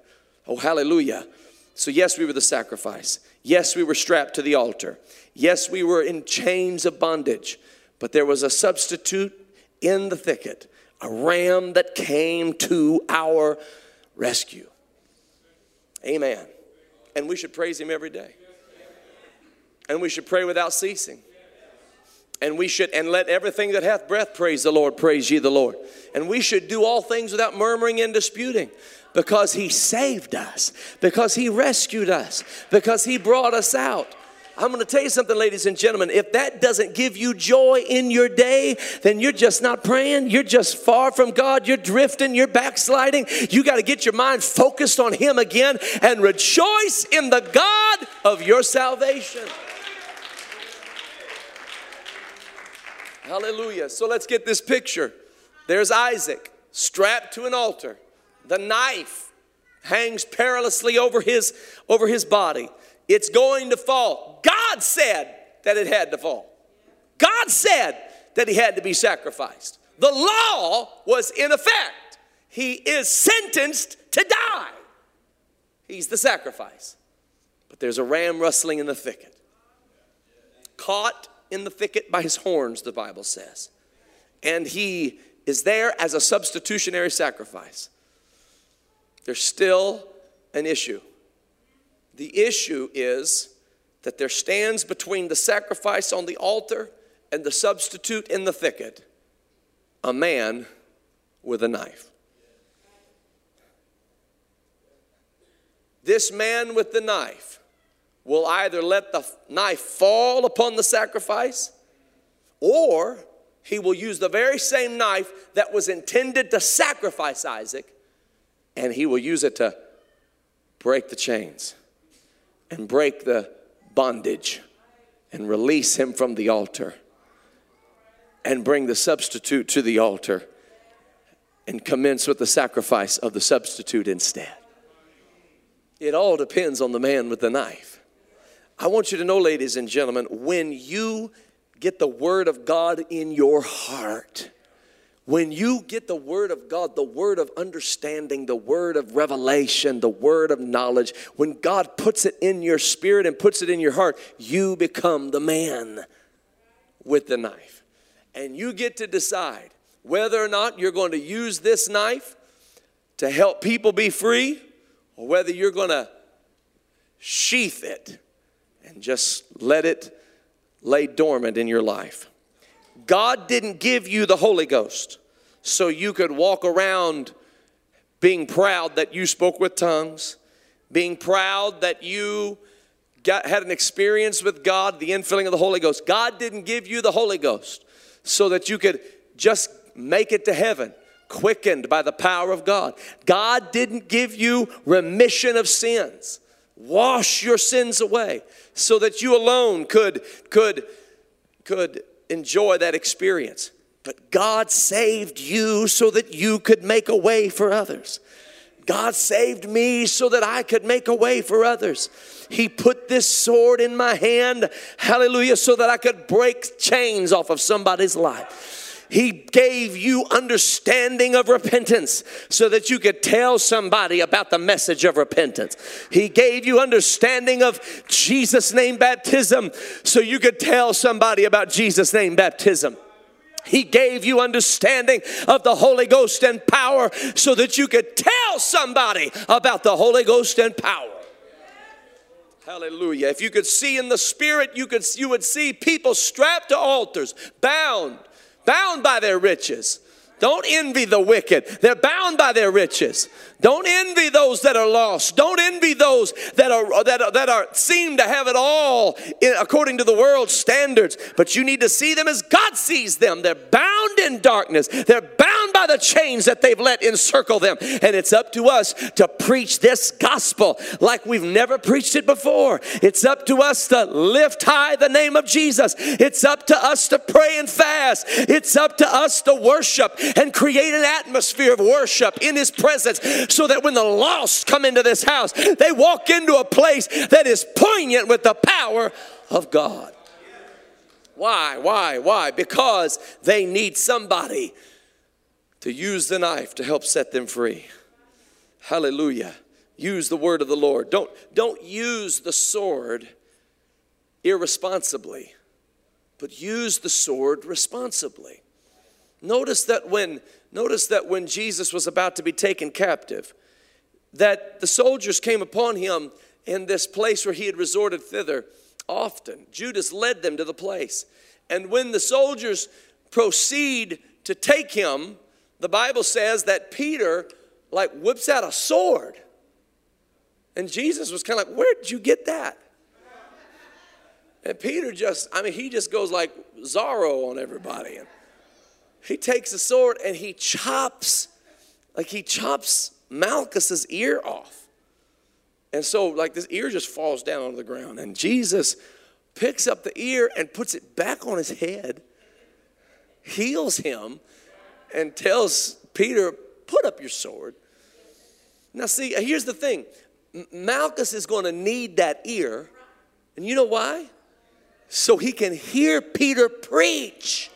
[0.49, 1.27] Oh, hallelujah.
[1.75, 3.21] So, yes, we were the sacrifice.
[3.43, 4.99] Yes, we were strapped to the altar.
[5.35, 7.59] Yes, we were in chains of bondage.
[7.99, 9.33] But there was a substitute
[9.81, 13.59] in the thicket, a ram that came to our
[14.15, 14.69] rescue.
[16.05, 16.47] Amen.
[17.15, 18.35] And we should praise him every day.
[19.89, 21.21] And we should pray without ceasing.
[22.43, 25.51] And we should, and let everything that hath breath praise the Lord, praise ye the
[25.51, 25.77] Lord.
[26.15, 28.71] And we should do all things without murmuring and disputing
[29.15, 34.15] because he saved us, because he rescued us, because he brought us out.
[34.59, 36.09] I'm going to tell you something, ladies and gentlemen.
[36.09, 40.31] If that doesn't give you joy in your day, then you're just not praying.
[40.31, 41.69] You're just far from God.
[41.69, 42.35] You're drifting.
[42.35, 43.27] You're backsliding.
[43.51, 48.09] You got to get your mind focused on Him again and rejoice in the God
[48.25, 49.47] of your salvation.
[53.23, 53.91] Hallelujah.
[53.91, 55.13] So let's get this picture.
[55.67, 57.99] There's Isaac strapped to an altar.
[58.47, 59.33] The knife
[59.83, 61.53] hangs perilously over his
[61.89, 62.69] over his body.
[63.09, 64.41] It's going to fall.
[64.43, 66.51] God said that it had to fall.
[67.19, 67.97] God said
[68.35, 69.79] that he had to be sacrificed.
[69.99, 72.19] The law was in effect.
[72.49, 74.71] He is sentenced to die.
[75.89, 76.97] He's the sacrifice.
[77.69, 79.37] But there's a ram rustling in the thicket.
[80.77, 83.71] Caught in the thicket by his horns, the Bible says.
[84.43, 87.89] And he is there as a substitutionary sacrifice.
[89.25, 90.07] There's still
[90.55, 91.01] an issue.
[92.17, 93.51] The issue is
[94.03, 96.91] that there stands between the sacrifice on the altar
[97.31, 99.05] and the substitute in the thicket
[100.03, 100.67] a man
[101.43, 102.11] with a knife.
[106.05, 107.59] This man with the knife
[108.25, 111.73] will either let the knife fall upon the sacrifice
[112.61, 113.19] or
[113.65, 117.93] he will use the very same knife that was intended to sacrifice Isaac
[118.77, 119.77] and he will use it to
[120.79, 121.75] break the chains
[122.71, 123.51] and break the
[123.95, 124.61] bondage
[125.33, 126.95] and release him from the altar
[128.45, 130.47] and bring the substitute to the altar
[131.67, 134.53] and commence with the sacrifice of the substitute instead.
[135.99, 138.01] It all depends on the man with the knife.
[138.79, 141.33] I want you to know, ladies and gentlemen, when you
[141.81, 144.51] get the word of God in your heart,
[145.27, 149.99] when you get the word of God, the word of understanding, the word of revelation,
[149.99, 153.81] the word of knowledge, when God puts it in your spirit and puts it in
[153.81, 156.05] your heart, you become the man
[157.05, 157.83] with the knife.
[158.37, 159.71] And you get to decide
[160.03, 162.37] whether or not you're going to use this knife
[163.17, 164.63] to help people be free
[165.17, 166.09] or whether you're going to
[167.19, 168.21] sheath it
[168.85, 170.17] and just let it
[170.83, 172.31] lay dormant in your life.
[173.07, 175.19] God didn't give you the Holy Ghost
[175.63, 177.33] so you could walk around
[178.21, 180.37] being proud that you spoke with tongues,
[180.91, 182.57] being proud that you
[183.23, 186.07] got, had an experience with God, the infilling of the Holy Ghost.
[186.07, 187.85] God didn't give you the Holy Ghost
[188.23, 189.01] so that you could
[189.37, 190.95] just make it to heaven
[191.29, 192.95] quickened by the power of God.
[193.25, 196.41] God didn't give you remission of sins.
[196.77, 198.43] Wash your sins away
[198.75, 200.85] so that you alone could could
[201.65, 203.71] could enjoy that experience.
[204.03, 208.21] But God saved you so that you could make a way for others.
[208.87, 212.09] God saved me so that I could make a way for others.
[212.49, 217.51] He put this sword in my hand, hallelujah, so that I could break chains off
[217.51, 218.86] of somebody's life.
[219.09, 225.05] He gave you understanding of repentance so that you could tell somebody about the message
[225.05, 225.77] of repentance.
[226.11, 229.71] He gave you understanding of Jesus' name baptism
[230.03, 232.97] so you could tell somebody about Jesus' name baptism.
[233.65, 238.59] He gave you understanding of the Holy Ghost and power so that you could tell
[238.59, 241.11] somebody about the Holy Ghost and power.
[242.65, 243.29] Hallelujah.
[243.29, 246.77] If you could see in the spirit, you could you would see people strapped to
[246.77, 248.19] altars, bound,
[248.67, 250.01] bound by their riches.
[250.39, 251.67] Don't envy the wicked.
[251.81, 253.29] They're bound by their riches.
[253.61, 255.37] Don't envy those that are lost.
[255.37, 259.55] Don't envy those that are that are, that are seem to have it all in,
[259.59, 261.17] according to the world's standards.
[261.37, 263.43] But you need to see them as God sees them.
[263.43, 264.89] They're bound in darkness.
[264.89, 267.77] They're bound by the chains that they've let encircle them.
[267.81, 272.81] And it's up to us to preach this gospel like we've never preached it before.
[273.03, 275.95] It's up to us to lift high the name of Jesus.
[275.99, 278.27] It's up to us to pray and fast.
[278.29, 283.46] It's up to us to worship and create an atmosphere of worship in His presence
[283.51, 287.47] so that when the lost come into this house, they walk into a place that
[287.47, 289.13] is poignant with the power
[289.51, 290.13] of God.
[291.35, 291.77] Why?
[291.79, 292.19] Why?
[292.19, 292.51] Why?
[292.51, 294.73] Because they need somebody
[295.81, 297.87] to use the knife to help set them free.
[298.81, 299.55] Hallelujah.
[299.97, 301.11] Use the word of the Lord.
[301.11, 303.29] Don't, don't use the sword
[304.45, 305.55] irresponsibly,
[306.39, 308.63] but use the sword responsibly.
[309.43, 310.41] Notice that when
[310.77, 313.55] notice that when Jesus was about to be taken captive,
[314.35, 316.31] that the soldiers came upon him
[316.67, 318.67] in this place where he had resorted thither
[319.09, 319.67] often.
[319.73, 321.25] Judas led them to the place.
[321.71, 322.89] And when the soldiers
[323.31, 325.37] proceed to take him,
[325.81, 327.49] the Bible says that Peter
[327.91, 329.37] like whips out a sword.
[330.77, 332.79] And Jesus was kind of like, Where did you get that?
[334.63, 338.17] And Peter just, I mean, he just goes like Zorro on everybody.
[338.17, 338.27] And
[339.27, 341.49] he takes a sword and he chops,
[342.17, 344.87] like he chops Malchus's ear off.
[345.93, 348.19] And so, like, this ear just falls down on the ground.
[348.19, 348.97] And Jesus
[349.55, 352.23] picks up the ear and puts it back on his head,
[353.43, 354.41] heals him,
[355.15, 356.53] and tells Peter,
[356.87, 357.75] Put up your sword.
[358.95, 360.07] Now, see, here's the thing
[360.73, 362.89] Malchus is going to need that ear.
[363.57, 364.27] And you know why?
[365.09, 367.71] So he can hear Peter preach.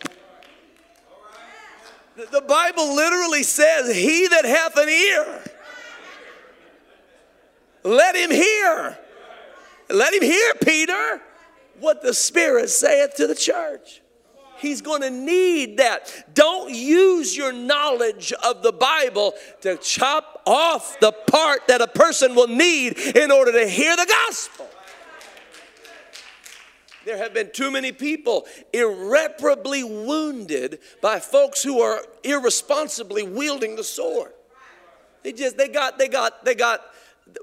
[2.31, 5.43] The Bible literally says, He that hath an ear,
[7.83, 8.99] let him hear.
[9.89, 11.21] Let him hear, Peter,
[11.81, 14.03] what the Spirit saith to the church.
[14.59, 16.35] He's going to need that.
[16.35, 22.35] Don't use your knowledge of the Bible to chop off the part that a person
[22.35, 24.69] will need in order to hear the gospel.
[27.11, 33.83] There have been too many people irreparably wounded by folks who are irresponsibly wielding the
[33.83, 34.31] sword.
[35.25, 36.83] They just they got they got they got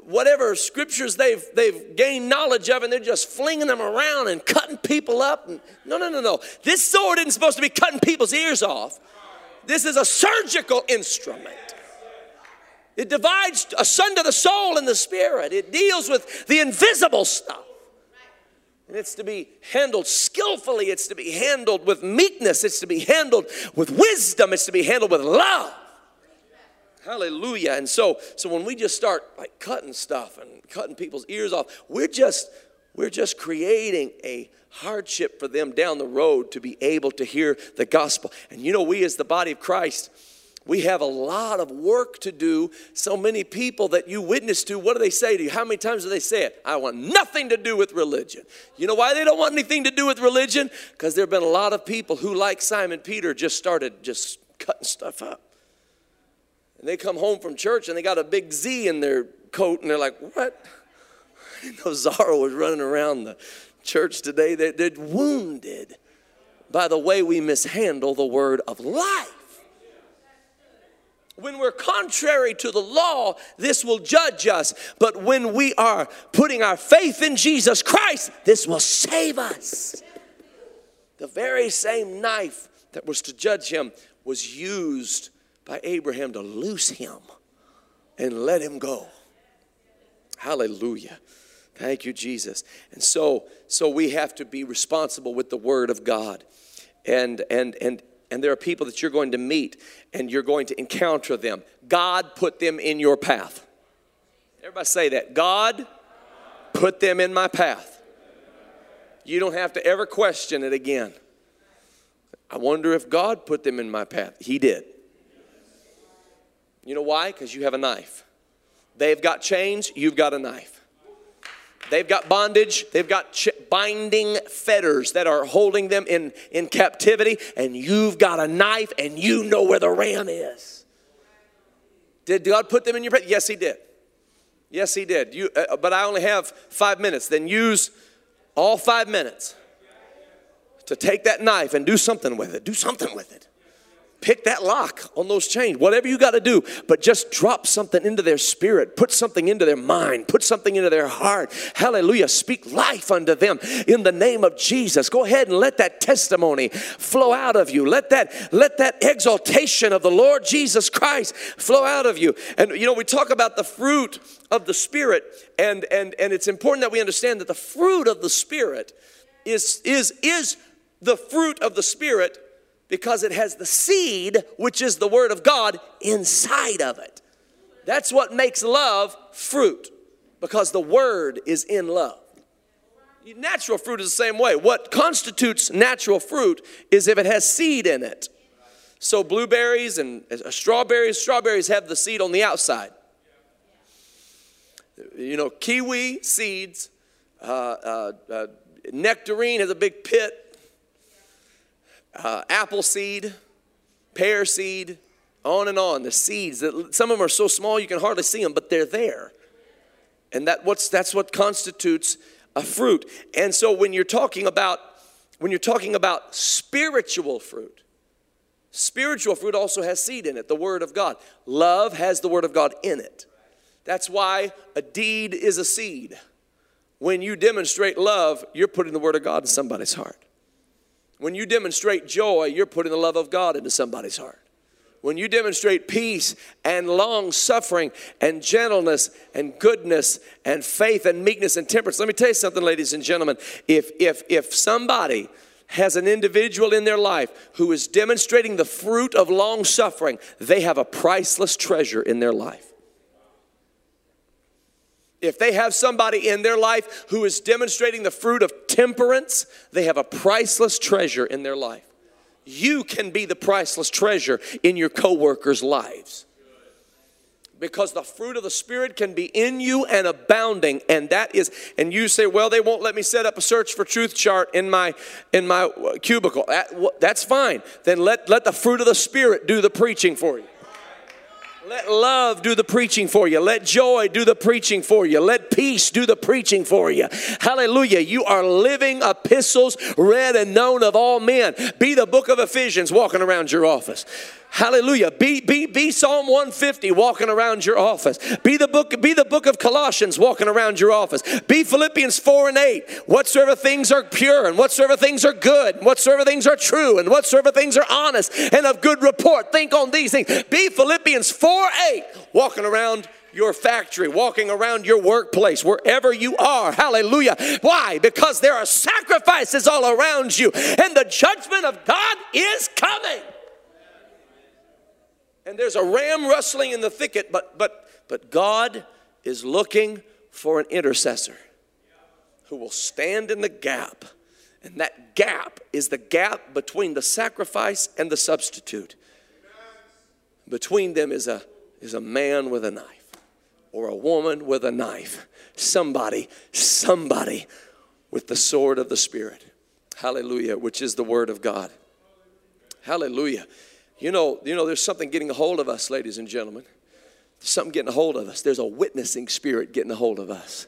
[0.03, 4.77] whatever scriptures they've they've gained knowledge of and they're just flinging them around and cutting
[4.77, 5.49] people up.
[5.49, 6.39] And, no no no no.
[6.63, 9.01] This sword isn't supposed to be cutting people's ears off.
[9.65, 11.75] This is a surgical instrument.
[12.95, 15.51] It divides asunder the soul and the spirit.
[15.51, 17.66] It deals with the invisible stuff
[18.87, 20.85] and it's to be handled skillfully.
[20.85, 22.63] It's to be handled with meekness.
[22.63, 24.53] It's to be handled with wisdom.
[24.53, 25.73] It's to be handled with love.
[27.03, 27.73] Hallelujah.
[27.73, 31.83] And so, so when we just start like cutting stuff and cutting people's ears off,
[31.87, 32.49] we're just
[32.93, 37.57] we're just creating a hardship for them down the road to be able to hear
[37.77, 38.31] the gospel.
[38.49, 40.09] And you know, we as the body of Christ,
[40.67, 42.71] we have a lot of work to do.
[42.93, 45.49] So many people that you witness to, what do they say to you?
[45.49, 46.61] How many times do they say it?
[46.65, 48.43] I want nothing to do with religion.
[48.75, 50.69] You know why they don't want anything to do with religion?
[50.91, 54.39] Because there have been a lot of people who, like Simon Peter, just started just
[54.59, 55.41] cutting stuff up.
[56.79, 59.81] And they come home from church and they got a big Z in their coat
[59.81, 60.65] and they're like, what?
[61.63, 63.37] I know Zorro was running around the
[63.83, 64.55] church today.
[64.55, 65.95] They're, they're wounded
[66.69, 69.36] by the way we mishandle the word of life.
[71.37, 74.73] When we're contrary to the law, this will judge us.
[74.97, 80.01] But when we are putting our faith in Jesus Christ, this will save us.
[81.19, 83.91] The very same knife that was to judge him
[84.23, 85.29] was used
[85.63, 87.17] by Abraham to loose him
[88.17, 89.05] and let him go.
[90.37, 91.19] Hallelujah.
[91.75, 92.63] Thank you, Jesus.
[92.91, 96.43] And so, so we have to be responsible with the word of God.
[97.05, 99.81] And and and and there are people that you're going to meet
[100.13, 101.63] and you're going to encounter them.
[101.87, 103.65] God put them in your path.
[104.61, 105.33] Everybody say that.
[105.33, 105.87] God
[106.73, 108.01] put them in my path.
[109.23, 111.13] You don't have to ever question it again.
[112.49, 114.35] I wonder if God put them in my path.
[114.39, 114.85] He did.
[116.83, 117.31] You know why?
[117.31, 118.23] Because you have a knife.
[118.95, 120.76] They've got chains, you've got a knife.
[121.89, 127.37] They've got bondage, they've got ch- binding fetters that are holding them in, in captivity,
[127.55, 130.85] and you've got a knife and you know where the ram is.
[132.25, 133.31] Did God put them in your presence?
[133.31, 133.77] Yes, He did.
[134.69, 135.33] Yes, He did.
[135.33, 137.29] You, uh, but I only have five minutes.
[137.29, 137.91] Then use
[138.55, 139.55] all five minutes
[140.87, 142.65] to take that knife and do something with it.
[142.65, 143.47] Do something with it
[144.21, 148.03] pick that lock on those chains, whatever you got to do, but just drop something
[148.05, 151.53] into their spirit, put something into their mind, put something into their heart.
[151.75, 152.27] Hallelujah.
[152.27, 155.09] Speak life unto them in the name of Jesus.
[155.09, 157.85] Go ahead and let that testimony flow out of you.
[157.85, 162.33] Let that let that exaltation of the Lord Jesus Christ flow out of you.
[162.57, 164.19] And you know, we talk about the fruit
[164.51, 165.23] of the spirit
[165.59, 168.93] and and and it's important that we understand that the fruit of the spirit
[169.45, 170.57] is is is
[171.01, 172.37] the fruit of the spirit
[172.87, 177.21] because it has the seed, which is the Word of God, inside of it.
[177.85, 179.89] That's what makes love fruit,
[180.39, 182.19] because the Word is in love.
[183.35, 184.55] Natural fruit is the same way.
[184.55, 188.29] What constitutes natural fruit is if it has seed in it.
[188.99, 192.91] So, blueberries and uh, strawberries, strawberries have the seed on the outside.
[195.15, 196.89] You know, kiwi seeds,
[197.41, 198.47] uh, uh, uh
[198.91, 200.46] nectarine has a big pit
[202.23, 203.33] uh, apple seed,
[204.13, 204.97] pear seed,
[205.43, 206.03] on and on.
[206.03, 208.69] The seeds that some of them are so small you can hardly see them, but
[208.69, 209.31] they're there.
[210.31, 212.17] And that what's that's what constitutes
[212.55, 213.05] a fruit.
[213.35, 214.79] And so when you're talking about
[215.39, 217.81] when you're talking about spiritual fruit,
[218.71, 221.15] spiritual fruit also has seed in it, the word of God.
[221.45, 223.25] Love has the word of God in it.
[223.85, 226.17] That's why a deed is a seed.
[226.99, 230.17] When you demonstrate love, you're putting the word of God in somebody's heart.
[231.19, 234.39] When you demonstrate joy, you're putting the love of God into somebody's heart.
[235.01, 241.55] When you demonstrate peace and long suffering and gentleness and goodness and faith and meekness
[241.55, 241.99] and temperance.
[241.99, 243.37] Let me tell you something, ladies and gentlemen.
[243.67, 245.29] If, if, if somebody
[245.67, 250.61] has an individual in their life who is demonstrating the fruit of long suffering, they
[250.61, 252.73] have a priceless treasure in their life.
[255.21, 259.85] If they have somebody in their life who is demonstrating the fruit of temperance, they
[259.85, 261.81] have a priceless treasure in their life.
[262.45, 266.25] You can be the priceless treasure in your coworkers' lives.
[267.59, 271.49] Because the fruit of the Spirit can be in you and abounding, and that is,
[271.75, 274.53] and you say, well, they won't let me set up a search for truth chart
[274.53, 274.93] in my
[275.33, 275.71] in my
[276.03, 276.45] cubicle.
[276.47, 277.63] That, that's fine.
[277.83, 280.45] Then let let the fruit of the Spirit do the preaching for you.
[281.67, 283.41] Let love do the preaching for you.
[283.41, 285.19] Let joy do the preaching for you.
[285.19, 287.09] Let peace do the preaching for you.
[287.41, 287.99] Hallelujah.
[287.99, 291.55] You are living epistles read and known of all men.
[291.77, 294.05] Be the book of Ephesians walking around your office.
[294.49, 295.11] Hallelujah.
[295.11, 298.17] Be, be, be Psalm 150 walking around your office.
[298.43, 301.21] Be the book, be the book of Colossians walking around your office.
[301.41, 302.89] Be Philippians 4 and 8.
[303.07, 307.09] Whatsoever things are pure and whatsoever things are good, and whatsoever things are true, and
[307.09, 309.51] whatsoever things are honest and of good report.
[309.51, 310.27] Think on these things.
[310.49, 312.03] Be Philippians 4 8
[312.33, 316.71] walking around your factory, walking around your workplace, wherever you are.
[316.71, 317.35] Hallelujah.
[317.61, 317.99] Why?
[317.99, 323.21] Because there are sacrifices all around you, and the judgment of God is coming
[325.47, 328.85] and there's a ram rustling in the thicket, but but but God
[329.23, 331.37] is looking for an intercessor
[332.49, 334.05] who will stand in the gap.
[334.61, 338.95] And that gap is the gap between the sacrifice and the substitute.
[340.49, 341.41] Between them is a,
[341.81, 343.11] is a man with a knife
[343.71, 345.27] or a woman with a knife.
[345.55, 347.47] Somebody, somebody
[348.11, 349.45] with the sword of the Spirit.
[349.97, 351.71] Hallelujah, which is the word of God.
[352.83, 353.45] Hallelujah.
[353.99, 356.63] You know, you know, there's something getting a hold of us, ladies and gentlemen.
[357.39, 358.41] There's something getting a hold of us.
[358.41, 360.67] There's a witnessing spirit getting a hold of us.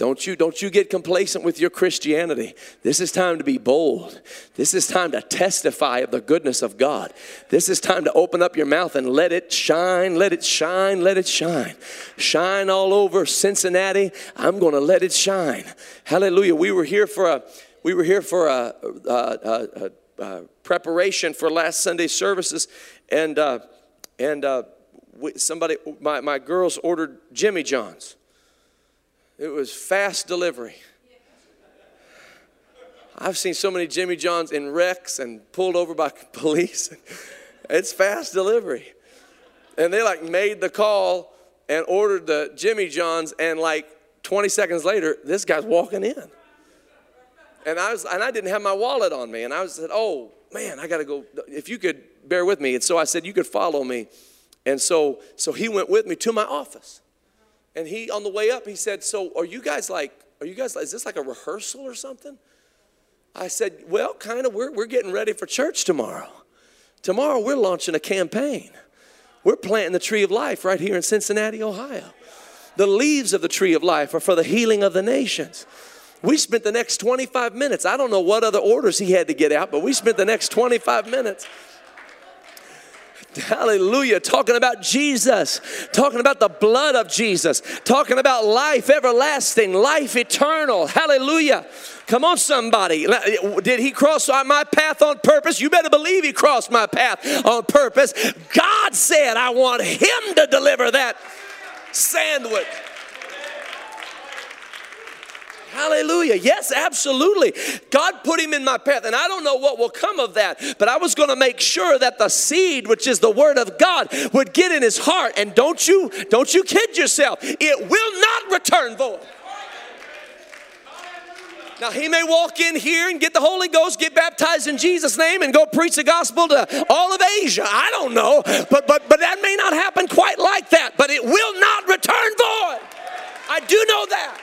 [0.00, 2.54] Don't you, don't you get complacent with your Christianity.
[2.82, 4.22] This is time to be bold.
[4.54, 7.12] This is time to testify of the goodness of God.
[7.50, 11.02] This is time to open up your mouth and let it shine, let it shine,
[11.02, 11.74] let it shine.
[12.16, 14.10] Shine all over Cincinnati.
[14.36, 15.64] I'm going to let it shine.
[16.04, 16.54] Hallelujah.
[16.54, 17.42] We were here for a,
[17.82, 18.74] we were here for a,
[19.06, 22.68] a, a, a preparation for last Sunday services,
[23.10, 23.58] and uh,
[24.18, 24.62] and uh,
[25.36, 28.16] somebody, my, my girls ordered Jimmy John's.
[29.40, 30.74] It was fast delivery.
[33.16, 36.94] I've seen so many Jimmy Johns in wrecks and pulled over by police.
[37.70, 38.92] It's fast delivery.
[39.78, 41.32] And they like made the call
[41.70, 43.86] and ordered the Jimmy Johns, and like
[44.24, 46.30] 20 seconds later, this guy's walking in.
[47.64, 49.90] And I was, and I didn't have my wallet on me, and I was said,
[49.90, 51.24] "Oh man, I got to go.
[51.46, 54.08] If you could bear with me." And so I said, "You could follow me."
[54.66, 57.00] And so, so he went with me to my office.
[57.76, 60.54] And he, on the way up, he said, So are you guys like, are you
[60.54, 62.38] guys, like is this like a rehearsal or something?
[63.34, 66.30] I said, Well, kind of, we're, we're getting ready for church tomorrow.
[67.02, 68.70] Tomorrow, we're launching a campaign.
[69.42, 72.12] We're planting the tree of life right here in Cincinnati, Ohio.
[72.76, 75.66] The leaves of the tree of life are for the healing of the nations.
[76.22, 77.86] We spent the next 25 minutes.
[77.86, 80.26] I don't know what other orders he had to get out, but we spent the
[80.26, 81.46] next 25 minutes
[83.36, 84.18] Hallelujah.
[84.18, 85.60] Talking about Jesus,
[85.92, 90.86] talking about the blood of Jesus, talking about life everlasting, life eternal.
[90.88, 91.64] Hallelujah.
[92.08, 93.06] Come on, somebody.
[93.62, 95.60] Did he cross my path on purpose?
[95.60, 98.12] You better believe he crossed my path on purpose.
[98.52, 101.16] God said, I want him to deliver that
[101.92, 102.66] sandwich.
[105.72, 106.34] Hallelujah.
[106.34, 107.54] Yes, absolutely.
[107.90, 110.60] God put him in my path, and I don't know what will come of that,
[110.78, 113.78] but I was going to make sure that the seed, which is the word of
[113.78, 115.34] God, would get in his heart.
[115.36, 119.20] And don't you, don't you kid yourself, it will not return void.
[121.80, 125.16] Now, he may walk in here and get the Holy Ghost, get baptized in Jesus'
[125.16, 127.64] name, and go preach the gospel to all of Asia.
[127.64, 128.42] I don't know.
[128.44, 130.98] But, but, but that may not happen quite like that.
[130.98, 132.80] But it will not return void.
[133.48, 134.38] I do know that.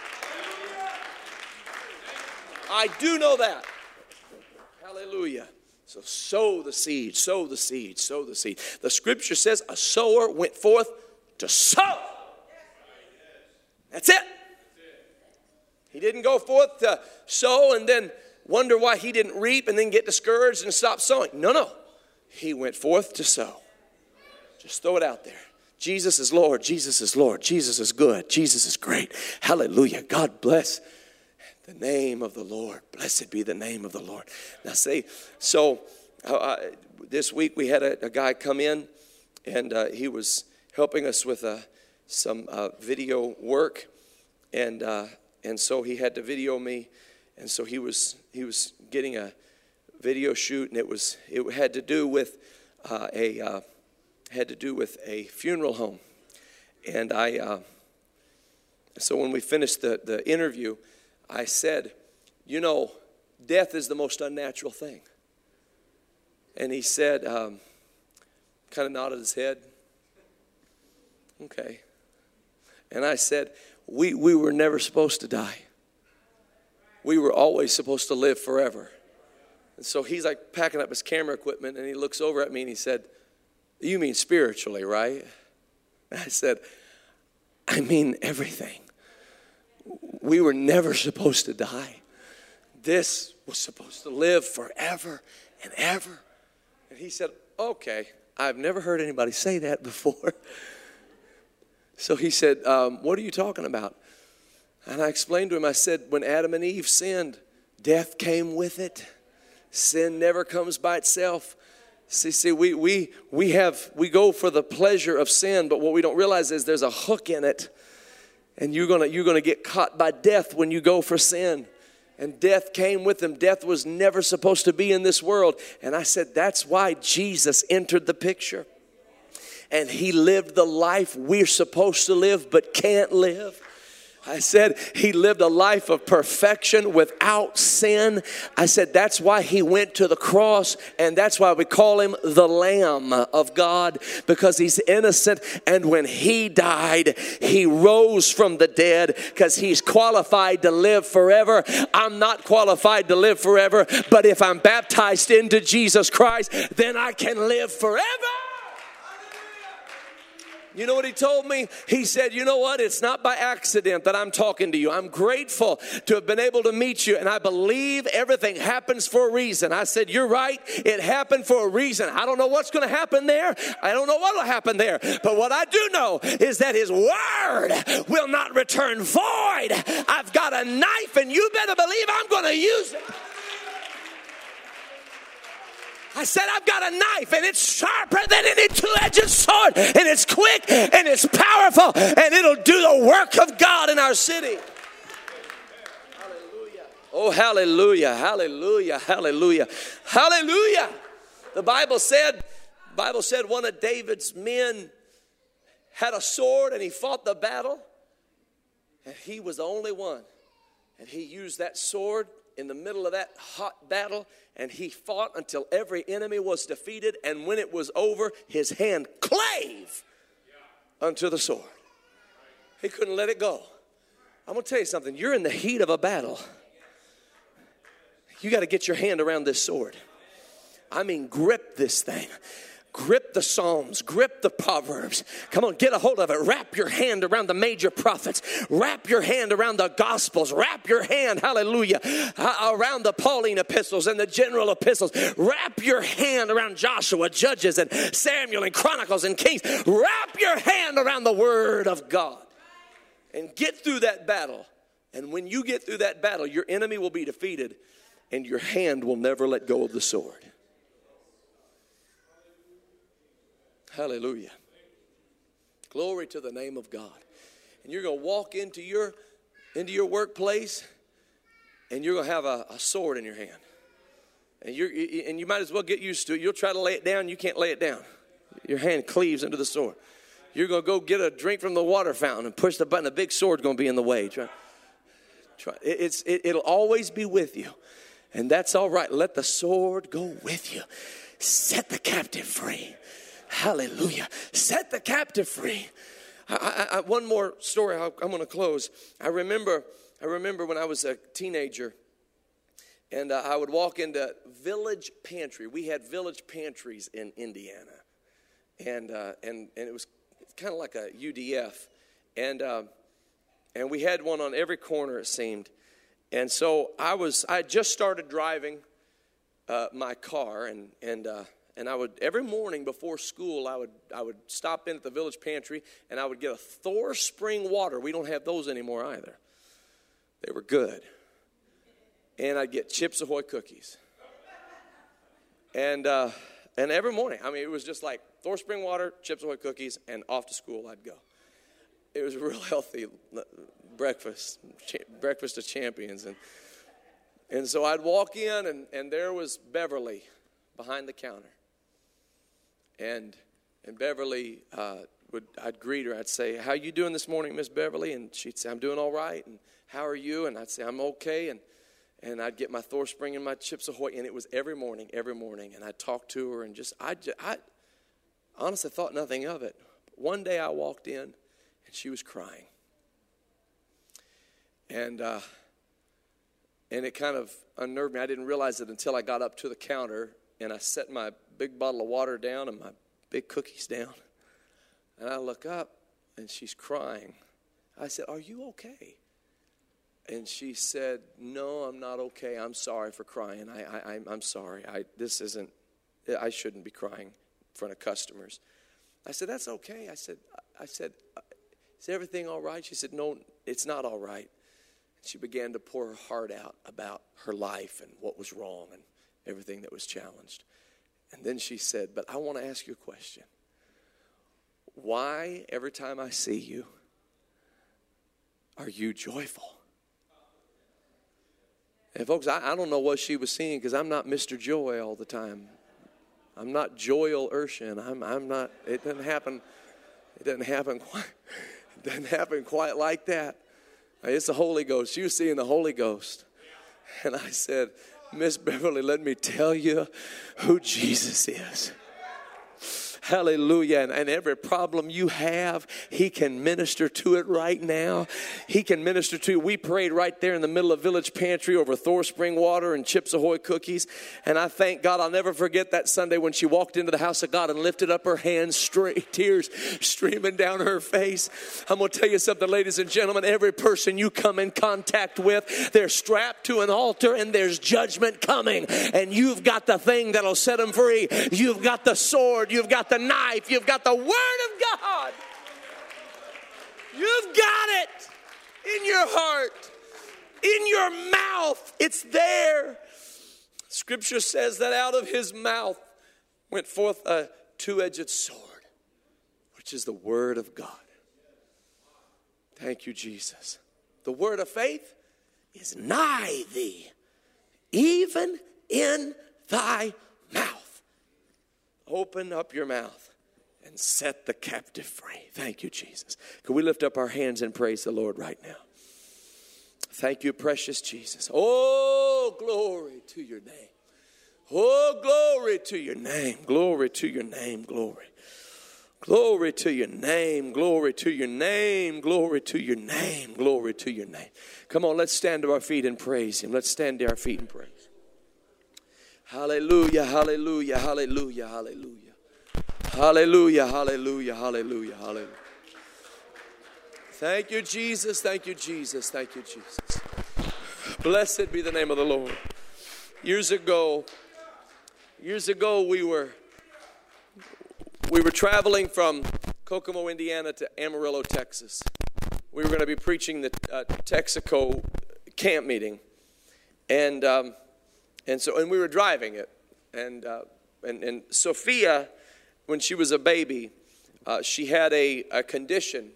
[2.69, 3.65] I do know that.
[4.83, 5.47] Hallelujah.
[5.85, 8.59] So sow the seed, sow the seed, sow the seed.
[8.81, 10.89] The scripture says a sower went forth
[11.37, 11.97] to sow.
[13.91, 14.21] That's it.
[15.89, 18.11] He didn't go forth to sow and then
[18.45, 21.29] wonder why he didn't reap and then get discouraged and stop sowing.
[21.33, 21.71] No, no.
[22.29, 23.55] He went forth to sow.
[24.61, 25.39] Just throw it out there.
[25.79, 26.63] Jesus is Lord.
[26.63, 27.41] Jesus is Lord.
[27.41, 28.29] Jesus is good.
[28.29, 29.13] Jesus is great.
[29.39, 30.03] Hallelujah.
[30.03, 30.81] God bless
[31.67, 32.79] the name of the Lord.
[32.93, 34.23] Blessed be the name of the Lord.
[34.63, 35.03] Now, see,
[35.37, 35.81] so
[36.25, 36.57] uh, uh,
[37.09, 38.87] this week we had a, a guy come in
[39.45, 41.57] and uh, he was helping us with uh,
[42.05, 43.87] some uh, video work.
[44.53, 45.07] And, uh,
[45.43, 46.87] and so he had to video me.
[47.37, 49.33] And so he was, he was getting a
[49.99, 52.37] video shoot, and it, was, it had to do with
[52.89, 53.61] a,
[54.31, 55.99] had to do with a funeral home.
[56.91, 57.59] And I,
[58.97, 60.77] so when we finished the, the interview,
[61.29, 61.91] I said,
[62.45, 62.91] You know,
[63.45, 65.01] death is the most unnatural thing.
[66.55, 67.59] And he said, um,
[68.71, 69.57] kind of nodded his head.
[71.43, 71.81] Okay.
[72.91, 73.51] And I said,
[73.85, 75.59] we, we were never supposed to die.
[77.03, 78.91] We were always supposed to live forever.
[79.77, 82.61] And so he's like packing up his camera equipment and he looks over at me
[82.61, 83.03] and he said,
[83.79, 85.25] You mean spiritually, right?
[86.09, 86.59] And I said,
[87.67, 88.79] I mean everything
[90.21, 92.01] we were never supposed to die.
[92.83, 95.21] This was supposed to live forever
[95.63, 96.19] and ever.
[96.89, 100.33] And he said, Okay, I've never heard anybody say that before.
[101.99, 103.95] So he said, um, What are you talking about?
[104.85, 107.39] And I explained to him, I said, When Adam and Eve sinned,
[107.81, 109.03] death came with it.
[109.71, 111.55] Sin never comes by itself.
[112.07, 115.91] See, see, we, we, we have, we go for the pleasure of sin, but what
[115.91, 117.75] we don't realize is there's a hook in it
[118.57, 121.65] and you're gonna you're gonna get caught by death when you go for sin.
[122.19, 123.35] And death came with him.
[123.35, 125.55] Death was never supposed to be in this world.
[125.81, 128.65] And i said that's why jesus entered the picture.
[129.69, 133.61] And he lived the life we're supposed to live but can't live
[134.27, 138.21] I said he lived a life of perfection without sin.
[138.55, 142.15] I said that's why he went to the cross, and that's why we call him
[142.23, 145.39] the Lamb of God because he's innocent.
[145.65, 151.63] And when he died, he rose from the dead because he's qualified to live forever.
[151.93, 157.13] I'm not qualified to live forever, but if I'm baptized into Jesus Christ, then I
[157.13, 158.03] can live forever.
[160.77, 161.67] You know what he told me?
[161.87, 162.79] He said, You know what?
[162.79, 164.91] It's not by accident that I'm talking to you.
[164.91, 169.27] I'm grateful to have been able to meet you, and I believe everything happens for
[169.27, 169.73] a reason.
[169.73, 170.61] I said, You're right.
[170.67, 172.09] It happened for a reason.
[172.09, 173.55] I don't know what's going to happen there.
[173.81, 174.99] I don't know what will happen there.
[175.23, 179.69] But what I do know is that his word will not return void.
[180.07, 183.01] I've got a knife, and you better believe I'm going to use it.
[186.17, 189.95] I said, I've got a knife and it's sharper than any two edged sword, and
[189.95, 194.57] it's quick and it's powerful, and it'll do the work of God in our city.
[196.17, 196.85] Hallelujah.
[197.13, 199.67] Oh, hallelujah, hallelujah, hallelujah,
[200.05, 200.89] hallelujah.
[201.53, 202.43] The Bible said,
[202.95, 204.89] Bible said one of David's men
[205.93, 207.77] had a sword and he fought the battle,
[209.05, 210.23] and he was the only one.
[210.97, 214.25] And he used that sword in the middle of that hot battle
[214.57, 217.15] and he fought until every enemy was defeated.
[217.23, 220.03] And when it was over, his hand clave
[220.99, 221.63] unto the sword.
[222.81, 223.61] He couldn't let it go.
[224.47, 225.15] I'm gonna tell you something.
[225.15, 226.39] You're in the heat of a battle.
[228.41, 229.95] You got to get your hand around this sword.
[230.91, 232.27] I mean, grip this thing
[232.93, 235.23] grip the Psalms, grip the Proverbs.
[235.51, 236.39] Come on, get a hold of it.
[236.41, 238.41] Wrap your hand around the major prophets.
[238.69, 240.51] Wrap your hand around the Gospels.
[240.51, 241.99] Wrap your hand, hallelujah,
[242.61, 245.11] around the Pauline epistles and the general epistles.
[245.37, 249.61] Wrap your hand around Joshua, Judges, and Samuel, and Chronicles, and Kings.
[249.85, 252.43] Wrap your hand around the Word of God
[253.33, 254.65] and get through that battle.
[255.13, 257.75] And when you get through that battle, your enemy will be defeated
[258.31, 260.46] and your hand will never let go of the sword.
[263.97, 264.51] Hallelujah.
[265.89, 267.09] Glory to the name of God.
[267.83, 269.15] And you're going to walk into your
[269.75, 270.87] into your workplace
[271.89, 273.57] and you're going to have a, a sword in your hand.
[274.61, 274.89] And you're,
[275.27, 276.41] and you might as well get used to it.
[276.41, 277.99] You'll try to lay it down, you can't lay it down.
[278.67, 279.95] Your hand cleaves into the sword.
[280.53, 283.07] You're going to go get a drink from the water fountain and push the button.
[283.07, 284.29] A big sword's going to be in the way.
[284.29, 284.47] Try,
[285.57, 285.73] try.
[285.81, 287.71] It's, it, it'll always be with you.
[288.31, 289.11] And that's all right.
[289.11, 290.83] Let the sword go with you.
[291.39, 292.95] Set the captive free.
[293.49, 294.27] Hallelujah.
[294.51, 295.89] Set the captive free.
[296.49, 297.97] I, I, one more story.
[297.97, 298.89] I'm going to close.
[299.19, 299.83] I remember,
[300.21, 301.93] I remember when I was a teenager,
[303.11, 304.33] and uh, I would walk into
[304.63, 305.67] Village Pantry.
[305.67, 308.03] We had Village Pantries in Indiana,
[308.85, 310.07] and uh, and and it was
[310.55, 311.87] kind of like a UDF,
[312.37, 312.83] and uh,
[313.75, 315.19] and we had one on every corner.
[315.19, 315.69] It seemed,
[316.31, 318.79] and so I was I just started driving
[319.67, 321.43] uh, my car, and and uh,
[321.77, 325.11] and I would every morning before school I would I would stop in at the
[325.11, 327.99] village pantry and I would get a Thor spring water.
[327.99, 329.37] We don't have those anymore either.
[330.45, 331.01] They were good.
[332.39, 333.97] And I'd get Chips Ahoy cookies.
[335.73, 336.31] And uh,
[336.77, 339.99] and every morning, I mean, it was just like Thor spring water, Chips Ahoy cookies,
[340.07, 341.15] and off to school I'd go.
[342.15, 343.05] It was a real healthy
[343.95, 344.59] breakfast,
[345.21, 346.35] breakfast of champions, and
[347.49, 350.23] and so I'd walk in, and and there was Beverly
[350.75, 351.49] behind the counter
[352.99, 353.35] and
[353.85, 354.99] and Beverly uh,
[355.31, 356.15] would I'd greet her.
[356.15, 359.11] I'd say, "How you doing this morning, Miss Beverly?" And she'd say, "I'm doing all
[359.11, 360.45] right." And how are you?
[360.47, 361.59] And I'd say, "I'm okay." And
[362.23, 365.09] and I'd get my Thor Spring and my Chips Ahoy, and it was every morning,
[365.13, 365.75] every morning.
[365.75, 367.57] And I'd talk to her, and just I, just, I
[368.57, 369.75] honestly thought nothing of it.
[370.15, 372.65] One day I walked in, and she was crying,
[374.89, 375.41] and uh,
[376.89, 378.19] and it kind of unnerved me.
[378.19, 381.31] I didn't realize it until I got up to the counter and I set my
[381.57, 382.91] big bottle of water down and my
[383.29, 384.13] big cookies down.
[385.19, 385.91] And I look up
[386.37, 387.33] and she's crying.
[387.99, 389.17] I said, Are you okay?
[390.29, 392.57] And she said, No, I'm not okay.
[392.57, 393.69] I'm sorry for crying.
[393.69, 394.85] I, I, I'm sorry.
[394.85, 395.69] I, this isn't,
[396.39, 397.33] I shouldn't be crying in
[397.73, 398.59] front of customers.
[399.25, 400.09] I said, That's okay.
[400.11, 400.37] I said,
[400.79, 401.13] I said,
[401.99, 402.85] Is everything all right?
[402.85, 404.49] She said, No, it's not all right.
[405.25, 409.01] She began to pour her heart out about her life and what was wrong and
[409.47, 410.63] everything that was challenged.
[411.33, 413.43] And then she said, But I want to ask you a question.
[414.95, 416.85] Why, every time I see you,
[418.77, 419.77] are you joyful?
[422.15, 424.57] And folks, I, I don't know what she was seeing because I'm not Mr.
[424.57, 425.69] Joy all the time.
[426.55, 428.03] I'm not Joel Urshan.
[428.03, 429.61] I'm, I'm not, it doesn't happen,
[430.39, 431.31] it doesn't happen quite,
[431.95, 433.57] it doesn't happen quite like that.
[434.23, 435.13] It's the Holy Ghost.
[435.13, 436.45] She was seeing the Holy Ghost.
[437.23, 437.89] And I said,
[438.33, 440.07] Miss Beverly, let me tell you
[440.59, 441.91] who Jesus is.
[443.27, 443.99] Hallelujah.
[443.99, 448.25] And, and, every problem you have, He can minister to it right now.
[448.67, 449.59] He can minister to you.
[449.59, 453.05] We prayed right there in the middle of Village Pantry over Thor Spring water and
[453.05, 454.07] Chips Ahoy cookies.
[454.45, 457.43] And I thank God, I'll never forget that Sunday when she walked into the house
[457.43, 459.69] of God and lifted up her hands, straight, tears
[459.99, 461.49] streaming down her face.
[461.89, 463.43] I'm going to tell you something, ladies and gentlemen.
[463.43, 468.39] Every person you come in contact with, they're strapped to an altar and there's judgment
[468.39, 468.85] coming.
[468.85, 471.27] And you've got the thing that'll set them free.
[471.51, 472.71] You've got the sword.
[472.71, 475.33] You've got the the knife, you've got the Word of God.
[477.17, 479.91] You've got it in your heart,
[480.61, 481.93] in your mouth.
[481.99, 482.97] It's there.
[483.87, 485.97] Scripture says that out of his mouth
[486.69, 488.61] went forth a two edged sword,
[489.75, 490.89] which is the Word of God.
[492.75, 493.79] Thank you, Jesus.
[494.23, 495.15] The word of faith
[495.73, 497.09] is nigh thee,
[497.91, 499.33] even in
[499.69, 500.13] thy.
[502.09, 503.29] Open up your mouth
[503.85, 505.49] and set the captive free.
[505.53, 506.37] Thank you, Jesus.
[506.63, 508.75] Can we lift up our hands and praise the Lord right now?
[510.11, 511.49] Thank you, precious Jesus.
[511.53, 513.89] Oh, glory to your name.
[514.71, 516.57] Oh, glory to your name.
[516.65, 517.83] Glory to your name.
[517.83, 518.25] Glory.
[519.21, 520.73] Glory to your name.
[520.73, 522.21] Glory to your name.
[522.21, 523.53] Glory to your name.
[523.53, 524.49] Glory to your name.
[524.89, 526.71] Come on, let's stand to our feet and praise Him.
[526.71, 527.89] Let's stand to our feet and praise.
[529.49, 532.33] Hallelujah, hallelujah, hallelujah, hallelujah.
[533.13, 535.47] Hallelujah, hallelujah, hallelujah, hallelujah.
[537.31, 538.41] Thank you, Jesus.
[538.41, 539.29] Thank you, Jesus.
[539.29, 540.19] Thank you, Jesus.
[541.23, 542.51] Blessed be the name of the Lord.
[543.41, 544.25] Years ago,
[545.41, 546.49] years ago we were
[548.29, 549.43] we were traveling from
[549.85, 552.03] Kokomo, Indiana to Amarillo, Texas.
[552.73, 555.01] We were going to be preaching the uh, Texico
[555.55, 556.19] camp meeting.
[557.09, 557.75] And um,
[558.47, 559.69] and so, and we were driving it.
[560.13, 560.61] And, uh,
[561.03, 562.29] and, and Sophia,
[562.85, 563.91] when she was a baby,
[564.45, 566.31] uh, she had a, a condition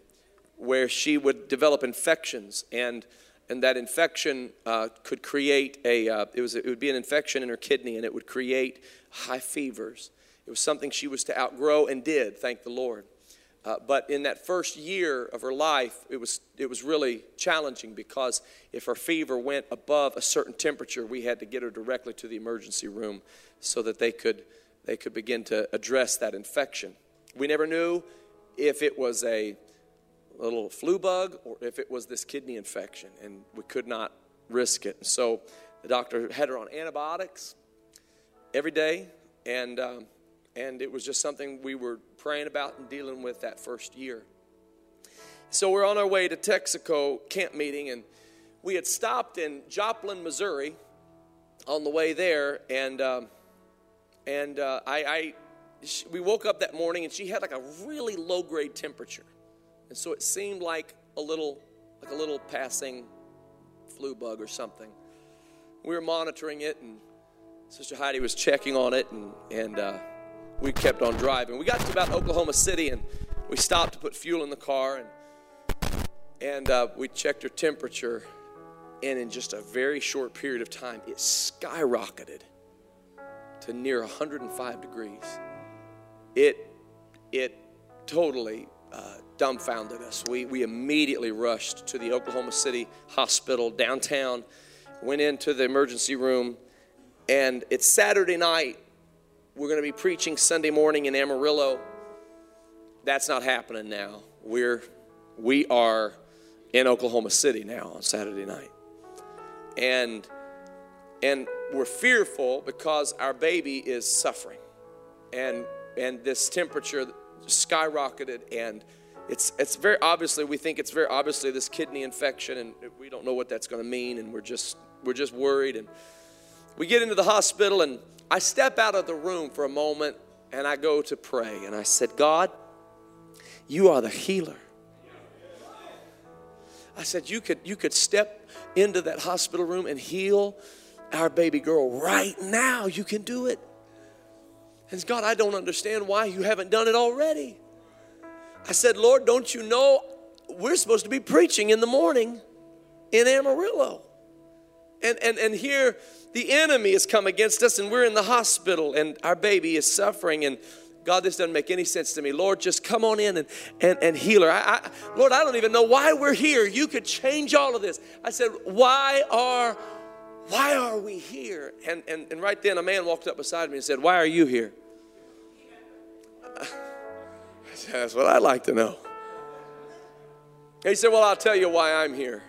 [0.57, 2.65] where she would develop infections.
[2.71, 3.05] And,
[3.49, 7.41] and that infection uh, could create a, uh, it, was, it would be an infection
[7.41, 10.11] in her kidney and it would create high fevers.
[10.45, 13.05] It was something she was to outgrow and did, thank the Lord.
[13.63, 17.93] Uh, but in that first year of her life, it was, it was really challenging
[17.93, 18.41] because
[18.73, 22.27] if her fever went above a certain temperature, we had to get her directly to
[22.27, 23.21] the emergency room
[23.59, 24.43] so that they could,
[24.85, 26.95] they could begin to address that infection.
[27.35, 28.03] We never knew
[28.57, 29.55] if it was a
[30.39, 34.11] little flu bug or if it was this kidney infection, and we could not
[34.49, 35.05] risk it.
[35.05, 35.41] So
[35.83, 37.53] the doctor had her on antibiotics
[38.55, 39.09] every day,
[39.45, 40.05] and, um,
[40.55, 44.23] and it was just something we were praying about and dealing with that first year.
[45.49, 48.03] So we're on our way to Texico camp meeting, and
[48.63, 50.75] we had stopped in Joplin, Missouri,
[51.67, 53.27] on the way there, and um,
[54.25, 55.33] and uh, I, I
[55.83, 59.25] she, we woke up that morning, and she had like a really low grade temperature,
[59.89, 61.59] and so it seemed like a little
[62.01, 63.05] like a little passing
[63.97, 64.89] flu bug or something.
[65.83, 66.97] We were monitoring it, and
[67.69, 69.79] Sister Heidi was checking on it, and and.
[69.79, 69.97] Uh,
[70.61, 71.57] we kept on driving.
[71.57, 73.01] We got to about Oklahoma City and
[73.49, 75.07] we stopped to put fuel in the car and
[76.39, 78.23] and uh, we checked her temperature
[79.03, 82.41] and in just a very short period of time it skyrocketed
[83.59, 85.39] to near 105 degrees
[86.35, 86.71] it
[87.31, 87.57] it
[88.07, 94.43] totally uh, dumbfounded us we, we immediately rushed to the oklahoma city hospital downtown
[95.03, 96.57] went into the emergency room
[97.29, 98.79] and it's saturday night
[99.55, 101.79] we're going to be preaching Sunday morning in Amarillo.
[103.03, 104.23] That's not happening now.
[104.43, 104.83] We're
[105.37, 106.13] we are
[106.73, 108.71] in Oklahoma City now on Saturday night.
[109.77, 110.27] And
[111.21, 114.59] and we're fearful because our baby is suffering.
[115.33, 115.65] And
[115.97, 117.07] and this temperature
[117.45, 118.85] skyrocketed and
[119.27, 123.25] it's it's very obviously we think it's very obviously this kidney infection and we don't
[123.25, 125.87] know what that's going to mean and we're just we're just worried and
[126.77, 127.99] we get into the hospital and
[128.31, 130.15] I step out of the room for a moment
[130.53, 131.65] and I go to pray.
[131.65, 132.49] And I said, God,
[133.67, 134.55] you are the healer.
[136.97, 140.55] I said, you could, you could step into that hospital room and heal
[141.11, 142.85] our baby girl right now.
[142.85, 143.59] You can do it.
[144.91, 147.57] And God, I don't understand why you haven't done it already.
[148.65, 150.01] I said, Lord, don't you know
[150.47, 152.39] we're supposed to be preaching in the morning
[153.11, 154.03] in Amarillo?
[155.03, 155.97] And, and, and here
[156.33, 159.91] the enemy has come against us and we're in the hospital and our baby is
[159.91, 160.57] suffering and
[161.03, 162.31] God, this doesn't make any sense to me.
[162.31, 163.47] Lord, just come on in and,
[163.79, 164.51] and, and heal her.
[164.51, 166.65] I, I, Lord, I don't even know why we're here.
[166.65, 167.99] You could change all of this.
[168.23, 169.73] I said, why are,
[170.49, 171.73] why are we here?
[171.87, 174.27] And, and, and right then a man walked up beside me and said, why are
[174.27, 174.73] you here?
[176.55, 176.65] I
[177.73, 178.97] said, that's what I'd like to know.
[180.83, 182.43] He said, well, I'll tell you why I'm here.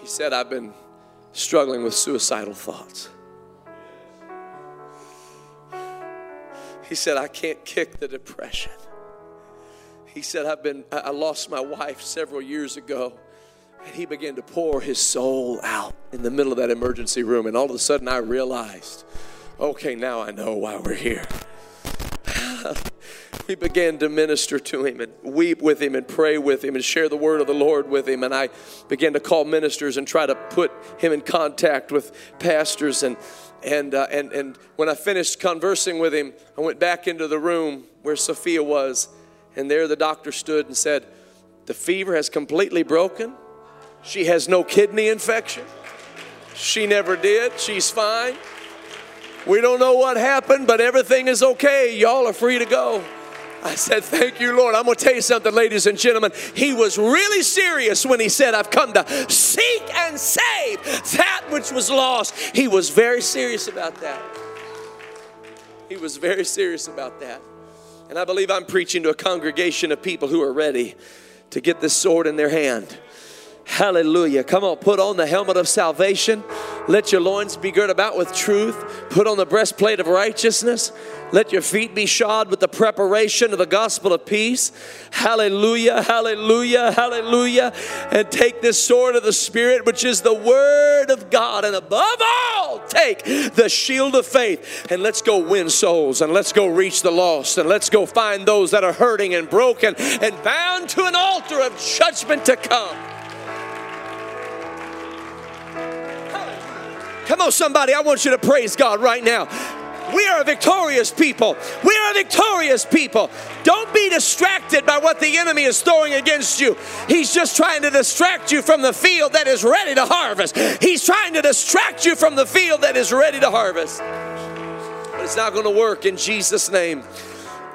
[0.00, 0.72] He said, I've been
[1.38, 3.08] struggling with suicidal thoughts.
[6.88, 8.72] He said, I can't kick the depression.
[10.06, 13.12] He said, I've been, I lost my wife several years ago.
[13.84, 17.46] And he began to pour his soul out in the middle of that emergency room.
[17.46, 19.04] And all of a sudden, I realized,
[19.60, 21.26] okay, now I know why we're here.
[23.46, 26.84] we began to minister to him and weep with him and pray with him and
[26.84, 28.22] share the word of the Lord with him.
[28.22, 28.50] And I
[28.88, 33.02] began to call ministers and try to put him in contact with pastors.
[33.02, 33.16] And,
[33.64, 37.38] and, uh, and, and when I finished conversing with him, I went back into the
[37.38, 39.08] room where Sophia was.
[39.56, 41.06] And there the doctor stood and said,
[41.66, 43.34] The fever has completely broken.
[44.02, 45.64] She has no kidney infection.
[46.54, 47.58] She never did.
[47.58, 48.36] She's fine.
[49.48, 51.96] We don't know what happened, but everything is okay.
[51.96, 53.02] Y'all are free to go.
[53.62, 54.74] I said, Thank you, Lord.
[54.74, 56.32] I'm going to tell you something, ladies and gentlemen.
[56.54, 60.82] He was really serious when he said, I've come to seek and save
[61.16, 62.34] that which was lost.
[62.54, 64.20] He was very serious about that.
[65.88, 67.40] He was very serious about that.
[68.10, 70.94] And I believe I'm preaching to a congregation of people who are ready
[71.50, 72.98] to get this sword in their hand.
[73.68, 74.44] Hallelujah.
[74.44, 76.42] Come on, put on the helmet of salvation.
[76.88, 79.06] Let your loins be girt about with truth.
[79.10, 80.90] Put on the breastplate of righteousness.
[81.32, 84.72] Let your feet be shod with the preparation of the gospel of peace.
[85.10, 87.74] Hallelujah, hallelujah, hallelujah.
[88.10, 91.66] And take this sword of the Spirit, which is the word of God.
[91.66, 94.90] And above all, take the shield of faith.
[94.90, 96.22] And let's go win souls.
[96.22, 97.58] And let's go reach the lost.
[97.58, 101.60] And let's go find those that are hurting and broken and bound to an altar
[101.60, 102.96] of judgment to come.
[107.38, 109.44] Come on, somebody, I want you to praise God right now.
[110.12, 111.56] We are a victorious people.
[111.84, 113.30] We are a victorious people.
[113.62, 116.76] Don't be distracted by what the enemy is throwing against you.
[117.06, 120.58] He's just trying to distract you from the field that is ready to harvest.
[120.82, 124.00] He's trying to distract you from the field that is ready to harvest.
[124.00, 127.04] But it's not going to work in Jesus' name.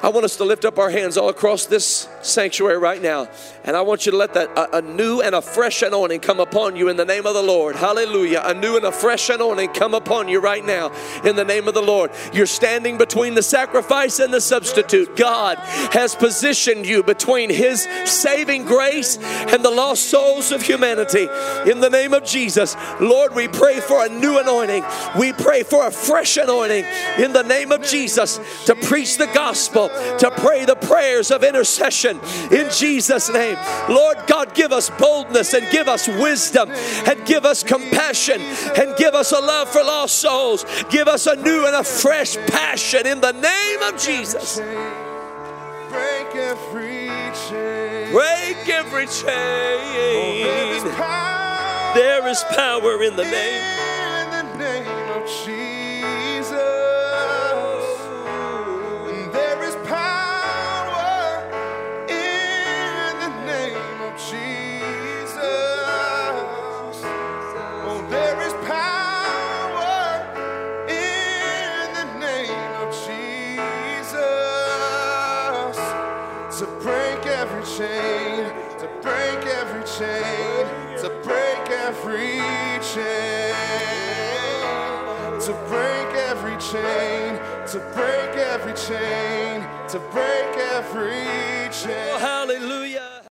[0.04, 3.30] I want us to lift up our hands all across this sanctuary right now.
[3.64, 6.41] And I want you to let that a, a, new and a fresh anointing come
[6.41, 7.78] upon you in the name of the Lord.
[7.78, 8.41] Hallelujah.
[8.43, 10.91] A new and a fresh anointing come upon you right now
[11.24, 12.12] in the name of the Lord.
[12.34, 15.16] You're standing between the sacrifice and the substitute.
[15.16, 15.58] God
[15.93, 21.30] has positioned you between His saving grace and the lost souls of humanity.
[21.72, 24.84] In the name of Jesus, Lord, we pray for a new anointing.
[25.18, 26.84] We pray for a fresh anointing
[27.20, 32.20] in the name of Jesus to preach the gospel to pray the prayers of intercession
[32.52, 33.58] in Jesus' name.
[33.89, 39.14] Lord God, give us boldness and give us wisdom and give us compassion and give
[39.14, 40.66] us a love for lost souls.
[40.89, 44.60] Give us a new and a fresh passion in the name of Jesus.
[45.89, 47.08] Break every
[47.50, 48.12] chain.
[48.12, 50.84] Break every chain.
[51.94, 53.84] There is power in the name.
[86.74, 87.36] Chain,
[87.67, 92.09] to break every chain, to break every chain.
[92.09, 93.22] Oh, Hallelujah.